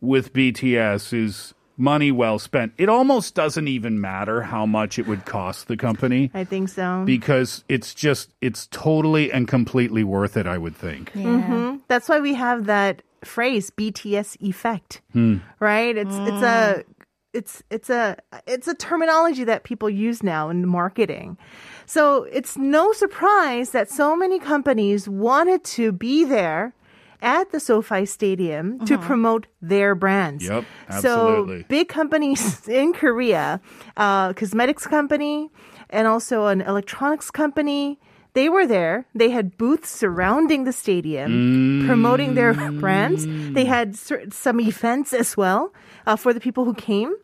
with 0.01 0.33
BTS 0.33 1.13
is 1.13 1.55
money 1.79 2.13
well 2.13 2.39
spent. 2.39 2.73
It 2.77 2.89
almost 2.89 3.35
doesn't 3.35 3.69
even 3.69 4.01
matter 4.01 4.43
how 4.43 4.67
much 4.67 4.99
it 4.99 5.07
would 5.07 5.25
cost 5.25 5.69
the 5.69 5.77
company 5.77 6.31
I 6.35 6.45
think 6.45 6.69
so. 6.69 7.05
because 7.07 7.65
it's 7.69 7.95
just 7.95 8.35
it's 8.41 8.67
totally 8.67 9.33
and 9.33 9.49
completely 9.49 10.05
worth 10.05 10.37
it. 10.37 10.47
I 10.47 10.59
would 10.59 10.77
think. 10.77 11.13
Yeah. 11.15 11.25
Mm-hmm. 11.25 11.77
That's 11.89 12.09
why 12.09 12.21
we 12.21 12.35
have 12.35 12.67
that 12.67 13.03
phrase 13.25 13.71
BTS 13.71 14.37
effect. 14.41 15.01
Hmm. 15.13 15.39
Right? 15.61 15.97
It's 15.97 16.15
it's 16.15 16.43
a 16.43 16.85
it's 17.33 17.63
it's 17.71 17.91
a 17.91 18.17
it's 18.47 18.69
a 18.69 18.75
terminology 18.75 19.45
that 19.45 19.65
people 19.65 19.89
use 19.89 20.23
now 20.23 20.49
in 20.49 20.67
marketing. 20.67 21.39
So 21.87 22.25
it's 22.25 22.57
no 22.57 22.93
surprise 22.93 23.71
that 23.71 23.91
so 23.91 24.17
many 24.17 24.39
companies 24.39 25.09
wanted 25.09 25.65
to 25.65 25.93
be 25.93 26.25
there 26.25 26.75
at 27.23 27.51
the 27.53 27.61
SoFi 27.61 28.07
Stadium 28.07 28.85
to 28.87 28.99
promote 28.99 29.47
their 29.61 29.95
brands. 29.95 30.45
Yep, 30.45 30.65
absolutely. 30.89 31.61
So 31.63 31.65
big 31.69 31.89
companies 31.89 32.69
in 32.81 32.93
Korea, 32.93 33.61
uh, 33.97 34.33
cosmetics 34.35 34.87
company, 34.87 35.51
and 35.91 36.07
also 36.07 36.47
an 36.47 36.61
electronics 36.61 37.31
company. 37.31 37.99
They 38.35 38.49
were 38.49 38.67
there. 38.67 39.07
They 39.15 39.31
had 39.31 39.57
booths 39.57 39.91
surrounding 39.91 40.63
the 40.65 40.73
stadium, 40.73 41.85
promoting 41.87 42.35
their 42.35 42.55
brands. 42.55 43.27
They 43.27 43.65
had 43.65 43.97
some 43.97 44.61
events 44.61 45.13
as 45.13 45.37
well 45.37 45.73
uh, 46.07 46.15
for 46.15 46.33
the 46.33 46.39
people 46.41 46.65
who 46.65 46.75
came. 46.75 47.15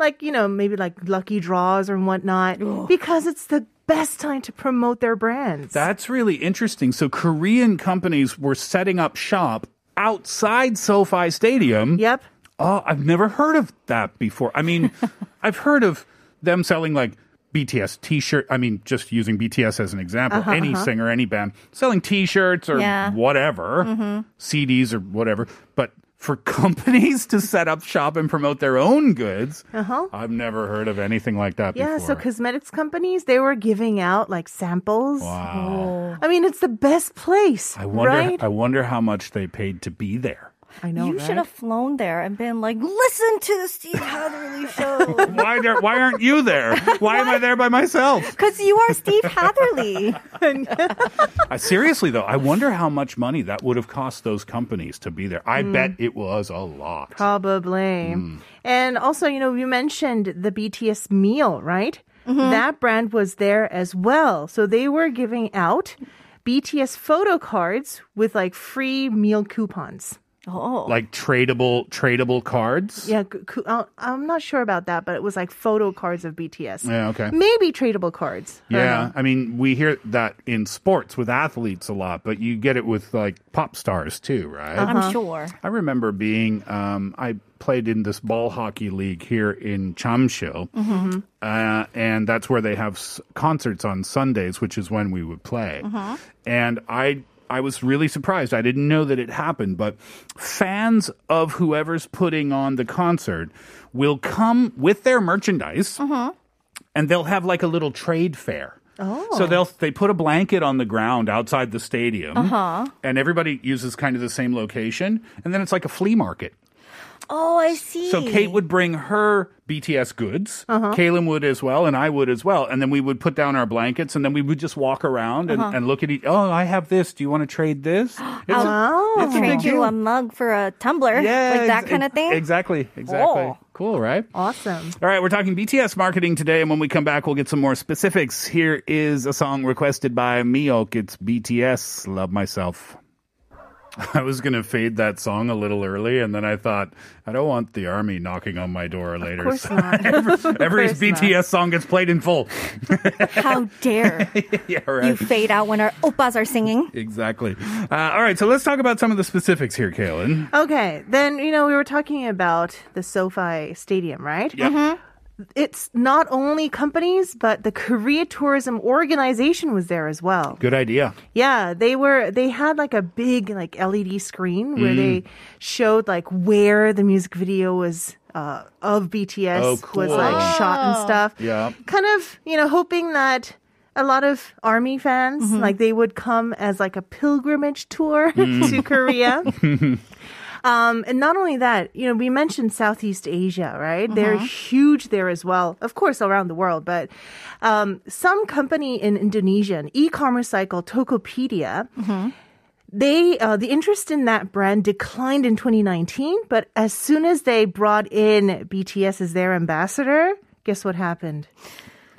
like 0.00 0.22
you 0.26 0.32
know 0.32 0.48
maybe 0.48 0.74
like 0.74 0.94
lucky 1.06 1.38
draws 1.38 1.88
or 1.88 1.96
whatnot 1.98 2.58
because 2.88 3.28
it's 3.30 3.46
the 3.46 3.64
best 3.86 4.20
time 4.20 4.40
to 4.42 4.52
promote 4.52 5.00
their 5.00 5.16
brands. 5.16 5.72
That's 5.72 6.08
really 6.08 6.36
interesting. 6.36 6.92
So 6.92 7.08
Korean 7.08 7.76
companies 7.78 8.38
were 8.38 8.54
setting 8.54 8.98
up 8.98 9.16
shop 9.16 9.66
outside 9.96 10.76
SoFi 10.78 11.30
Stadium. 11.30 11.98
yep. 11.98 12.22
Oh, 12.58 12.82
I've 12.86 13.04
never 13.04 13.28
heard 13.28 13.56
of 13.56 13.72
that 13.86 14.16
before. 14.18 14.52
I 14.54 14.62
mean, 14.62 14.92
I've 15.42 15.56
heard 15.58 15.82
of 15.82 16.06
them 16.42 16.62
selling 16.62 16.94
like 16.94 17.12
BTS 17.52 18.00
t-shirt. 18.00 18.46
I 18.48 18.56
mean, 18.58 18.80
just 18.84 19.10
using 19.12 19.38
BTS 19.38 19.80
as 19.80 19.92
an 19.92 19.98
example, 19.98 20.38
Uh-huh, 20.40 20.52
any 20.52 20.74
singer, 20.74 21.08
any 21.08 21.24
band 21.24 21.52
selling 21.72 22.00
t-shirts 22.00 22.68
or 22.68 22.78
Yeah. 22.78 23.10
whatever, 23.12 23.84
Mm-hmm. 23.84 24.20
CDs 24.38 24.92
or 24.92 24.98
whatever. 25.00 25.48
But 25.74 25.92
for 26.24 26.36
companies 26.36 27.26
to 27.26 27.40
set 27.40 27.68
up 27.68 27.84
shop 27.84 28.16
and 28.16 28.28
promote 28.30 28.58
their 28.60 28.78
own 28.78 29.12
goods, 29.12 29.62
Uh-huh. 29.74 30.08
I've 30.12 30.30
never 30.30 30.66
heard 30.66 30.88
of 30.88 30.98
anything 30.98 31.36
like 31.36 31.56
that 31.56 31.76
Yeah, 31.76 31.98
so 31.98 32.16
cosmetics 32.16 32.70
companies 32.70 33.24
they 33.24 33.38
were 33.38 33.54
giving 33.54 34.00
out 34.00 34.30
like 34.30 34.48
samples. 34.48 35.20
wow. 35.20 36.16
I 36.22 36.28
mean, 36.28 36.44
it's 36.44 36.60
the 36.60 36.68
best 36.68 37.14
place, 37.14 37.76
I 37.76 37.84
wonder 37.84 38.10
right? 38.16 38.42
I 38.42 38.48
wonder 38.48 38.82
how 38.84 39.00
much 39.02 39.32
they 39.32 39.46
paid 39.46 39.82
to 39.82 39.90
be 39.90 40.16
there. 40.16 40.52
I 40.82 40.90
know, 40.90 41.06
you 41.06 41.16
right? 41.18 41.26
should 41.26 41.36
have 41.36 41.48
flown 41.48 41.96
there 41.96 42.20
and 42.20 42.36
been 42.36 42.60
like, 42.60 42.76
listen 42.76 43.38
to 43.40 43.62
the 43.62 43.68
Steve 43.68 43.94
Hatherley 43.98 44.66
show. 44.76 45.14
Why 45.32 45.60
there, 45.60 45.80
why 45.80 45.98
aren't 46.00 46.20
you 46.20 46.42
there? 46.42 46.76
Why 46.98 47.18
am 47.18 47.28
I 47.28 47.38
there 47.38 47.56
by 47.56 47.68
myself? 47.68 48.22
Because 48.30 48.58
you 48.60 48.76
are 48.76 48.94
Steve 48.94 49.24
Hatherley. 49.24 50.14
Uh, 51.50 51.58
seriously 51.58 52.10
though, 52.10 52.22
I 52.22 52.36
wonder 52.36 52.70
how 52.70 52.88
much 52.88 53.16
money 53.16 53.42
that 53.42 53.62
would 53.62 53.76
have 53.76 53.88
cost 53.88 54.24
those 54.24 54.44
companies 54.44 54.98
to 55.00 55.10
be 55.10 55.26
there. 55.26 55.42
I 55.48 55.62
Hmm. 55.62 55.72
bet 55.72 55.90
it 55.98 56.14
was 56.14 56.50
a 56.50 56.58
lot. 56.58 57.10
Probably. 57.10 58.12
Hmm. 58.12 58.36
And 58.64 58.98
also, 58.98 59.26
you 59.26 59.38
know, 59.40 59.54
you 59.54 59.66
mentioned 59.66 60.34
the 60.36 60.50
BTS 60.50 61.10
meal, 61.10 61.62
right? 61.62 62.00
Mm-hmm. 62.26 62.38
That 62.50 62.80
brand 62.80 63.12
was 63.12 63.36
there 63.36 63.70
as 63.72 63.94
well. 63.94 64.48
So 64.48 64.66
they 64.66 64.88
were 64.88 65.08
giving 65.10 65.52
out 65.54 65.96
BTS 66.44 66.96
photo 66.96 67.38
cards 67.38 68.00
with 68.14 68.34
like 68.34 68.54
free 68.54 69.08
meal 69.10 69.44
coupons. 69.44 70.18
Oh. 70.46 70.84
Like 70.88 71.10
tradable 71.10 71.88
tradable 71.88 72.44
cards. 72.44 73.08
Yeah, 73.08 73.22
cu- 73.22 73.44
cu- 73.44 73.62
uh, 73.64 73.84
I'm 73.98 74.26
not 74.26 74.42
sure 74.42 74.60
about 74.60 74.86
that, 74.86 75.04
but 75.04 75.14
it 75.14 75.22
was 75.22 75.36
like 75.36 75.50
photo 75.50 75.90
cards 75.92 76.24
of 76.24 76.34
BTS. 76.36 76.84
Yeah, 76.88 77.08
okay. 77.08 77.30
Maybe 77.32 77.72
tradable 77.72 78.12
cards. 78.12 78.60
I 78.68 78.72
don't 78.72 78.82
Yeah, 78.82 79.04
know. 79.06 79.12
I 79.16 79.22
mean, 79.22 79.56
we 79.58 79.74
hear 79.74 79.96
that 80.06 80.36
in 80.46 80.66
sports 80.66 81.16
with 81.16 81.28
athletes 81.30 81.88
a 81.88 81.94
lot, 81.94 82.24
but 82.24 82.40
you 82.40 82.56
get 82.56 82.76
it 82.76 82.84
with 82.84 83.14
like 83.14 83.36
pop 83.52 83.74
stars 83.76 84.20
too, 84.20 84.48
right? 84.48 84.78
I'm 84.78 85.10
sure. 85.12 85.46
I 85.62 85.68
remember 85.68 86.12
being, 86.12 86.62
um, 86.66 87.14
I 87.16 87.36
played 87.58 87.88
in 87.88 88.02
this 88.02 88.20
ball 88.20 88.50
hockey 88.50 88.90
league 88.90 89.22
here 89.22 89.50
in 89.50 89.94
Chamshil, 89.94 90.68
uh, 91.42 91.86
and 91.94 92.26
that's 92.28 92.50
where 92.50 92.60
they 92.60 92.74
have 92.74 92.94
s- 92.96 93.20
concerts 93.34 93.84
on 93.84 94.04
Sundays, 94.04 94.60
which 94.60 94.76
is 94.76 94.90
when 94.90 95.10
we 95.10 95.22
would 95.22 95.42
play. 95.42 95.82
And 96.46 96.80
I, 96.88 97.22
I 97.50 97.60
was 97.60 97.82
really 97.82 98.08
surprised. 98.08 98.54
I 98.54 98.62
didn't 98.62 98.88
know 98.88 99.04
that 99.04 99.18
it 99.18 99.30
happened, 99.30 99.76
but 99.76 100.00
fans 100.36 101.10
of 101.28 101.52
whoever's 101.52 102.06
putting 102.06 102.52
on 102.52 102.76
the 102.76 102.84
concert 102.84 103.50
will 103.92 104.18
come 104.18 104.72
with 104.76 105.04
their 105.04 105.20
merchandise, 105.20 105.98
uh-huh. 106.00 106.32
and 106.94 107.08
they'll 107.08 107.24
have 107.24 107.44
like 107.44 107.62
a 107.62 107.66
little 107.66 107.90
trade 107.90 108.36
fair. 108.36 108.80
Oh. 108.98 109.26
So 109.38 109.46
they'll 109.46 109.68
they 109.78 109.90
put 109.90 110.10
a 110.10 110.14
blanket 110.14 110.62
on 110.62 110.78
the 110.78 110.84
ground 110.84 111.28
outside 111.28 111.72
the 111.72 111.80
stadium, 111.80 112.36
uh-huh. 112.36 112.86
and 113.02 113.18
everybody 113.18 113.60
uses 113.62 113.96
kind 113.96 114.14
of 114.16 114.22
the 114.22 114.30
same 114.30 114.54
location, 114.54 115.22
and 115.44 115.52
then 115.52 115.60
it's 115.60 115.72
like 115.72 115.84
a 115.84 115.88
flea 115.88 116.14
market. 116.14 116.54
Oh, 117.30 117.56
I 117.56 117.74
see. 117.74 118.10
So 118.10 118.22
Kate 118.22 118.50
would 118.50 118.68
bring 118.68 118.94
her 118.94 119.50
BTS 119.68 120.14
goods, 120.14 120.66
Uh-huh. 120.68 120.92
Kaylin 120.94 121.26
would 121.26 121.42
as 121.42 121.62
well, 121.62 121.86
and 121.86 121.96
I 121.96 122.10
would 122.10 122.28
as 122.28 122.44
well, 122.44 122.66
and 122.66 122.82
then 122.82 122.90
we 122.90 123.00
would 123.00 123.18
put 123.18 123.34
down 123.34 123.56
our 123.56 123.64
blankets, 123.64 124.14
and 124.14 124.22
then 124.24 124.32
we 124.34 124.42
would 124.42 124.58
just 124.58 124.76
walk 124.76 125.04
around 125.04 125.50
and, 125.50 125.60
Uh-huh. 125.62 125.72
and 125.74 125.86
look 125.86 126.02
at 126.02 126.10
each. 126.10 126.22
Oh, 126.26 126.50
I 126.50 126.64
have 126.64 126.88
this. 126.88 127.14
Do 127.14 127.24
you 127.24 127.30
want 127.30 127.42
to 127.42 127.46
trade 127.46 127.82
this? 127.82 128.18
It's 128.46 128.58
a- 128.62 128.68
Oh. 128.68 129.14
it's 129.20 129.34
a 129.34 129.40
big 129.40 129.48
Trade 129.60 129.64
you 129.64 129.70
deal. 129.72 129.84
a 129.84 129.90
mug 129.92 130.34
for 130.34 130.52
a 130.52 130.70
tumbler. 130.72 131.18
yeah, 131.20 131.50
like 131.56 131.66
that 131.68 131.82
ex- 131.84 131.90
kind 131.90 132.02
of 132.02 132.12
thing. 132.12 132.32
Exactly, 132.34 132.88
exactly. 132.96 133.42
Oh. 133.42 133.56
Cool, 133.72 133.98
right? 133.98 134.24
Awesome. 134.34 134.90
All 135.02 135.08
right, 135.08 135.20
we're 135.20 135.28
talking 135.30 135.56
BTS 135.56 135.96
marketing 135.96 136.36
today, 136.36 136.60
and 136.60 136.68
when 136.70 136.78
we 136.78 136.86
come 136.86 137.02
back, 137.04 137.26
we'll 137.26 137.34
get 137.34 137.48
some 137.48 137.60
more 137.60 137.74
specifics. 137.74 138.46
Here 138.46 138.82
is 138.86 139.24
a 139.26 139.32
song 139.32 139.64
requested 139.64 140.14
by 140.14 140.42
Miok. 140.42 140.94
It's 140.94 141.16
BTS, 141.16 142.06
Love 142.06 142.30
Myself. 142.30 142.96
I 144.14 144.22
was 144.22 144.40
going 144.40 144.52
to 144.54 144.62
fade 144.62 144.96
that 144.96 145.18
song 145.18 145.50
a 145.50 145.54
little 145.54 145.84
early, 145.84 146.20
and 146.20 146.34
then 146.34 146.44
I 146.44 146.56
thought, 146.56 146.92
I 147.26 147.32
don't 147.32 147.48
want 147.48 147.74
the 147.74 147.86
army 147.86 148.18
knocking 148.18 148.58
on 148.58 148.70
my 148.70 148.88
door 148.88 149.18
later. 149.18 149.44
course 149.44 149.62
So 149.62 149.76
not. 149.76 150.04
every 150.60 150.86
course 150.86 150.98
BTS 150.98 151.44
song 151.44 151.70
gets 151.70 151.86
played 151.86 152.10
in 152.10 152.20
full. 152.20 152.48
How 153.30 153.64
dare 153.80 154.30
yeah, 154.66 155.06
you 155.06 155.16
fade 155.16 155.50
out 155.50 155.68
when 155.68 155.80
our 155.80 155.90
oppas 156.02 156.36
are 156.36 156.44
singing? 156.44 156.90
Exactly. 156.92 157.56
Uh, 157.60 157.86
all 157.90 158.22
right, 158.22 158.38
so 158.38 158.46
let's 158.46 158.64
talk 158.64 158.78
about 158.78 158.98
some 158.98 159.10
of 159.10 159.16
the 159.16 159.24
specifics 159.24 159.74
here, 159.74 159.90
Kaylin. 159.90 160.52
Okay, 160.52 161.04
then 161.08 161.38
you 161.38 161.52
know 161.52 161.66
we 161.66 161.74
were 161.74 161.84
talking 161.84 162.26
about 162.26 162.78
the 162.94 163.02
SoFi 163.02 163.74
Stadium, 163.74 164.24
right? 164.24 164.52
Yeah. 164.54 164.96
It's 165.56 165.90
not 165.94 166.28
only 166.30 166.68
companies, 166.68 167.34
but 167.34 167.64
the 167.64 167.72
Korea 167.72 168.24
Tourism 168.24 168.78
Organization 168.80 169.74
was 169.74 169.88
there 169.88 170.06
as 170.06 170.22
well. 170.22 170.56
Good 170.60 170.74
idea. 170.74 171.12
Yeah, 171.34 171.74
they 171.74 171.96
were. 171.96 172.30
They 172.30 172.50
had 172.50 172.78
like 172.78 172.94
a 172.94 173.02
big 173.02 173.50
like 173.50 173.76
LED 173.78 174.20
screen 174.22 174.76
where 174.80 174.92
Mm. 174.92 174.96
they 174.96 175.24
showed 175.58 176.06
like 176.06 176.28
where 176.30 176.92
the 176.92 177.02
music 177.02 177.34
video 177.34 177.74
was 177.74 178.16
uh, 178.34 178.62
of 178.80 179.10
BTS 179.10 179.60
Oh, 179.62 179.70
was 179.72 179.80
cool. 179.82 180.06
like 180.06 180.56
shot 180.56 180.78
and 180.86 180.96
stuff. 181.04 181.34
Yeah. 181.40 181.72
kind 181.86 182.06
of 182.14 182.38
you 182.46 182.56
know 182.56 182.68
hoping 182.68 183.12
that 183.12 183.56
a 183.96 184.02
lot 184.04 184.22
of 184.24 184.52
army 184.62 184.98
fans 184.98 185.52
like 185.52 185.78
they 185.78 185.92
would 185.92 186.14
come 186.14 186.52
as 186.54 186.78
like 186.80 186.94
a 186.96 187.02
pilgrimage 187.02 187.88
tour 187.88 188.32
Mm. 188.36 188.70
to 188.70 188.82
Korea. 188.82 189.42
Um, 190.64 191.04
and 191.06 191.20
not 191.20 191.36
only 191.36 191.58
that, 191.58 191.94
you 191.94 192.06
know, 192.08 192.14
we 192.14 192.30
mentioned 192.30 192.72
Southeast 192.72 193.28
Asia, 193.28 193.76
right? 193.78 194.08
They're 194.12 194.38
huge 194.38 195.08
there 195.10 195.28
as 195.28 195.44
well, 195.44 195.76
of 195.82 195.94
course, 195.94 196.22
around 196.22 196.48
the 196.48 196.54
world. 196.54 196.86
But 196.86 197.10
um, 197.60 198.00
some 198.08 198.46
company 198.46 198.96
in 199.00 199.18
Indonesia, 199.18 199.76
an 199.76 199.90
e-commerce 199.92 200.50
called 200.50 200.86
Tokopedia, 200.86 201.86
they 202.90 203.36
uh, 203.38 203.56
the 203.58 203.68
interest 203.68 204.10
in 204.10 204.24
that 204.24 204.52
brand 204.52 204.84
declined 204.84 205.44
in 205.44 205.56
2019. 205.56 206.38
But 206.48 206.70
as 206.76 206.92
soon 206.94 207.24
as 207.26 207.42
they 207.42 207.66
brought 207.66 208.10
in 208.10 208.66
BTS 208.70 209.20
as 209.20 209.32
their 209.34 209.52
ambassador, 209.52 210.32
guess 210.64 210.84
what 210.84 210.94
happened? 210.94 211.48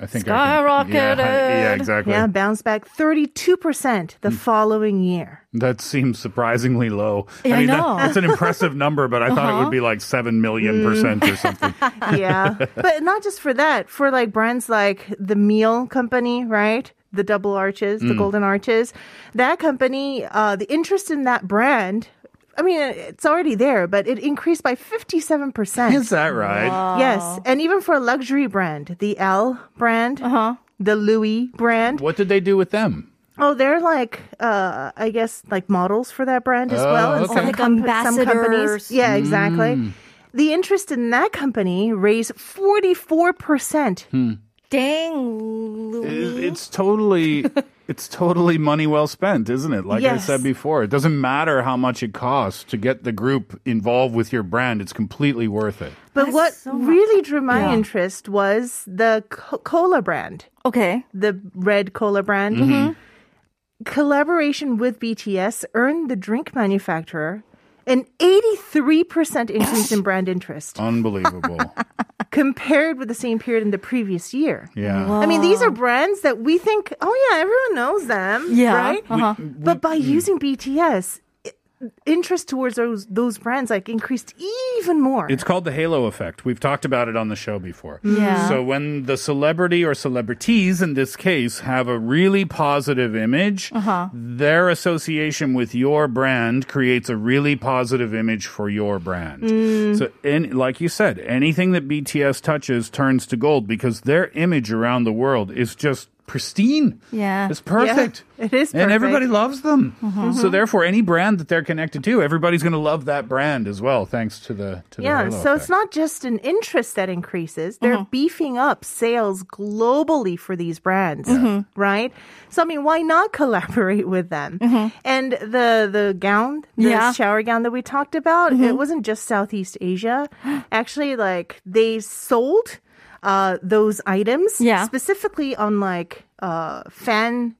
I 0.00 0.06
think 0.06 0.28
I 0.28 0.28
can- 0.28 0.36
yeah, 0.36 1.14
Skyrocketed. 1.16 1.18
yeah, 1.18 1.74
exactly. 1.74 2.12
Yeah, 2.12 2.26
bounced 2.26 2.64
back 2.64 2.86
32% 2.86 4.16
the 4.20 4.28
mm. 4.28 4.34
following 4.34 5.02
year. 5.02 5.42
That 5.52 5.80
seems 5.80 6.18
surprisingly 6.18 6.90
low. 6.90 7.26
Yeah, 7.44 7.54
I 7.54 7.58
mean, 7.58 7.66
that- 7.68 7.76
know. 7.78 7.96
that's 7.96 8.16
an 8.16 8.24
impressive 8.24 8.74
number, 8.84 9.08
but 9.08 9.22
I 9.22 9.34
thought 9.34 9.58
it 9.58 9.62
would 9.62 9.70
be 9.70 9.80
like 9.80 10.00
7 10.00 10.40
million 10.40 10.82
mm. 10.82 10.84
percent 10.84 11.24
or 11.24 11.36
something. 11.36 11.74
yeah. 12.18 12.56
But 12.74 13.02
not 13.02 13.22
just 13.22 13.40
for 13.40 13.54
that, 13.54 13.88
for 13.88 14.10
like 14.10 14.32
brands 14.32 14.68
like 14.68 15.14
the 15.18 15.36
Meal 15.36 15.86
Company, 15.86 16.44
right? 16.44 16.92
The 17.12 17.24
double 17.24 17.54
arches, 17.54 18.02
the 18.02 18.08
mm. 18.08 18.18
golden 18.18 18.42
arches. 18.42 18.92
That 19.34 19.58
company, 19.58 20.26
uh, 20.26 20.56
the 20.56 20.70
interest 20.70 21.10
in 21.10 21.24
that 21.24 21.48
brand, 21.48 22.08
I 22.56 22.62
mean, 22.62 22.80
it's 22.80 23.26
already 23.26 23.54
there, 23.54 23.86
but 23.86 24.08
it 24.08 24.18
increased 24.18 24.62
by 24.62 24.74
57%. 24.76 25.94
Is 25.94 26.08
that 26.10 26.28
right? 26.28 26.98
Yes. 26.98 27.40
And 27.44 27.60
even 27.60 27.80
for 27.80 27.94
a 27.94 28.00
luxury 28.00 28.46
brand, 28.46 28.96
the 28.98 29.18
L 29.18 29.60
brand, 29.76 30.22
uh-huh. 30.22 30.54
the 30.80 30.96
Louis 30.96 31.46
brand. 31.54 32.00
What 32.00 32.16
did 32.16 32.28
they 32.28 32.40
do 32.40 32.56
with 32.56 32.70
them? 32.70 33.12
Oh, 33.38 33.52
they're 33.52 33.80
like, 33.80 34.20
uh, 34.40 34.92
I 34.96 35.10
guess, 35.10 35.42
like 35.50 35.68
models 35.68 36.10
for 36.10 36.24
that 36.24 36.42
brand 36.44 36.72
as 36.72 36.80
Oh, 36.80 36.90
well. 36.92 37.12
And 37.14 37.24
okay. 37.26 37.34
some, 37.34 37.46
Like 37.46 37.56
com- 37.56 38.14
some 38.14 38.24
companies. 38.24 38.90
Yeah, 38.90 39.14
mm. 39.14 39.18
exactly. 39.18 39.92
The 40.32 40.52
interest 40.52 40.90
in 40.90 41.10
that 41.10 41.32
company 41.32 41.92
raised 41.92 42.32
44%. 42.34 44.00
Hmm. 44.10 44.32
Dang, 44.70 45.38
Louis. 45.92 46.44
It's 46.46 46.68
totally, 46.68 47.44
it's 47.88 48.08
totally 48.08 48.58
money 48.58 48.86
well 48.86 49.06
spent, 49.06 49.48
isn't 49.48 49.72
it? 49.72 49.84
Like 49.86 50.02
I 50.04 50.18
said 50.18 50.42
before, 50.42 50.82
it 50.82 50.90
doesn't 50.90 51.20
matter 51.20 51.62
how 51.62 51.76
much 51.76 52.02
it 52.02 52.12
costs 52.14 52.64
to 52.64 52.76
get 52.76 53.04
the 53.04 53.12
group 53.12 53.60
involved 53.64 54.14
with 54.14 54.32
your 54.32 54.42
brand. 54.42 54.80
It's 54.80 54.92
completely 54.92 55.46
worth 55.48 55.80
it. 55.82 55.92
But 56.14 56.24
That's 56.26 56.34
what 56.34 56.54
so 56.54 56.72
really 56.74 57.22
drew 57.22 57.40
my 57.40 57.60
Yeah. 57.60 57.74
interest 57.74 58.28
was 58.28 58.82
the 58.86 59.24
co- 59.30 59.58
cola 59.58 60.02
brand, 60.02 60.46
Okay. 60.64 61.04
the 61.14 61.40
red 61.54 61.92
cola 61.92 62.22
brand. 62.22 62.56
Mm-hmm. 62.56 62.92
Collaboration 63.84 64.78
with 64.78 64.98
BTS 64.98 65.64
earned 65.74 66.10
the 66.10 66.16
drink 66.16 66.54
manufacturer 66.54 67.42
an 67.88 68.04
83% 68.18 69.48
increase 69.48 69.92
in 69.92 70.00
brand 70.02 70.28
interest 70.28 70.80
Unbelievable. 70.80 71.58
compared 72.30 72.98
with 72.98 73.08
the 73.08 73.14
same 73.14 73.38
period 73.38 73.62
in 73.62 73.70
the 73.70 73.78
previous 73.78 74.32
year. 74.34 74.68
Yeah. 74.74 75.10
I 75.10 75.26
mean, 75.26 75.40
these 75.40 75.62
are 75.62 75.70
brands 75.70 76.20
that 76.22 76.38
we 76.38 76.58
think, 76.58 76.92
oh 77.00 77.28
yeah, 77.30 77.38
everyone 77.40 77.74
knows 77.74 78.06
them, 78.06 78.46
Yeah. 78.50 78.74
right? 78.74 79.04
Uh-huh. 79.10 79.34
But 79.38 79.80
by 79.80 79.94
using 79.94 80.38
BTS, 80.38 81.16
it- 81.16 81.22
interest 82.06 82.48
towards 82.48 82.76
those 82.76 83.06
those 83.06 83.36
brands 83.36 83.70
like 83.70 83.88
increased 83.88 84.34
even 84.78 85.00
more. 85.00 85.30
It's 85.30 85.44
called 85.44 85.64
the 85.64 85.72
halo 85.72 86.06
effect. 86.06 86.44
We've 86.44 86.60
talked 86.60 86.84
about 86.84 87.08
it 87.08 87.16
on 87.16 87.28
the 87.28 87.36
show 87.36 87.58
before. 87.58 88.00
Mm. 88.02 88.18
Yeah. 88.18 88.48
So 88.48 88.62
when 88.62 89.04
the 89.04 89.16
celebrity 89.16 89.84
or 89.84 89.94
celebrities 89.94 90.80
in 90.80 90.94
this 90.94 91.16
case 91.16 91.60
have 91.60 91.88
a 91.88 91.98
really 91.98 92.44
positive 92.44 93.14
image, 93.14 93.70
uh-huh. 93.72 94.08
their 94.12 94.70
association 94.70 95.52
with 95.52 95.74
your 95.74 96.08
brand 96.08 96.66
creates 96.66 97.10
a 97.10 97.16
really 97.16 97.56
positive 97.56 98.14
image 98.14 98.46
for 98.46 98.70
your 98.70 98.98
brand. 98.98 99.42
Mm. 99.42 99.98
So 99.98 100.10
and 100.24 100.54
like 100.54 100.80
you 100.80 100.88
said, 100.88 101.18
anything 101.20 101.72
that 101.72 101.86
BTS 101.86 102.40
touches 102.40 102.88
turns 102.88 103.26
to 103.26 103.36
gold 103.36 103.66
because 103.66 104.02
their 104.02 104.28
image 104.28 104.72
around 104.72 105.04
the 105.04 105.12
world 105.12 105.50
is 105.50 105.74
just 105.74 106.08
pristine. 106.26 107.00
Yeah. 107.12 107.48
It's 107.48 107.60
perfect. 107.60 108.24
it 108.38 108.52
is 108.52 108.74
And 108.74 108.92
everybody 108.92 109.26
loves 109.26 109.62
them. 109.62 109.96
Mm-hmm. 110.02 110.32
So 110.32 110.48
therefore 110.48 110.84
any 110.84 111.00
brand 111.00 111.38
that 111.38 111.48
they're 111.48 111.62
connected 111.62 112.04
to, 112.04 112.22
everybody's 112.22 112.62
going 112.62 112.72
to 112.72 112.78
love 112.78 113.04
that 113.06 113.28
brand 113.28 113.68
as 113.68 113.80
well 113.80 114.06
thanks 114.06 114.40
to 114.40 114.54
the 114.54 114.82
to 114.90 114.98
the 114.98 115.04
yeah, 115.04 115.24
halo 115.24 115.42
so 115.42 115.54
it's 115.54 115.68
not 115.68 115.90
just 115.90 116.24
an 116.24 116.38
interest 116.38 116.96
that 116.96 117.08
increases. 117.08 117.78
They're 117.78 117.94
mm-hmm. 117.96 118.10
beefing 118.10 118.58
up 118.58 118.84
sales 118.84 119.42
globally 119.44 120.38
for 120.38 120.56
these 120.56 120.78
brands, 120.78 121.28
mm-hmm. 121.28 121.68
right? 121.80 122.12
So 122.48 122.62
I 122.62 122.64
mean, 122.64 122.84
why 122.84 123.02
not 123.02 123.32
collaborate 123.40 124.08
with 124.08 124.28
them? 124.28 124.58
And 125.04 125.32
the 125.32 125.88
the 125.90 126.16
gown, 126.18 126.64
the 126.76 126.90
Yeah. 126.90 127.12
shower 127.12 127.42
gown 127.42 127.62
that 127.62 127.70
we 127.70 127.82
talked 127.82 128.14
about, 128.14 128.52
it 128.52 128.76
wasn't 128.76 129.04
just 129.04 129.24
Southeast 129.24 129.78
Asia. 129.80 130.28
Actually, 130.72 131.16
like 131.16 131.60
they 131.64 132.00
sold 132.00 132.80
uh, 133.26 133.58
those 133.62 134.00
items 134.06 134.60
Yeah. 134.60 134.86
specifically 134.86 135.56
on 135.58 135.80
like 135.80 136.22
uh, 136.38 136.82
fan 136.88 137.56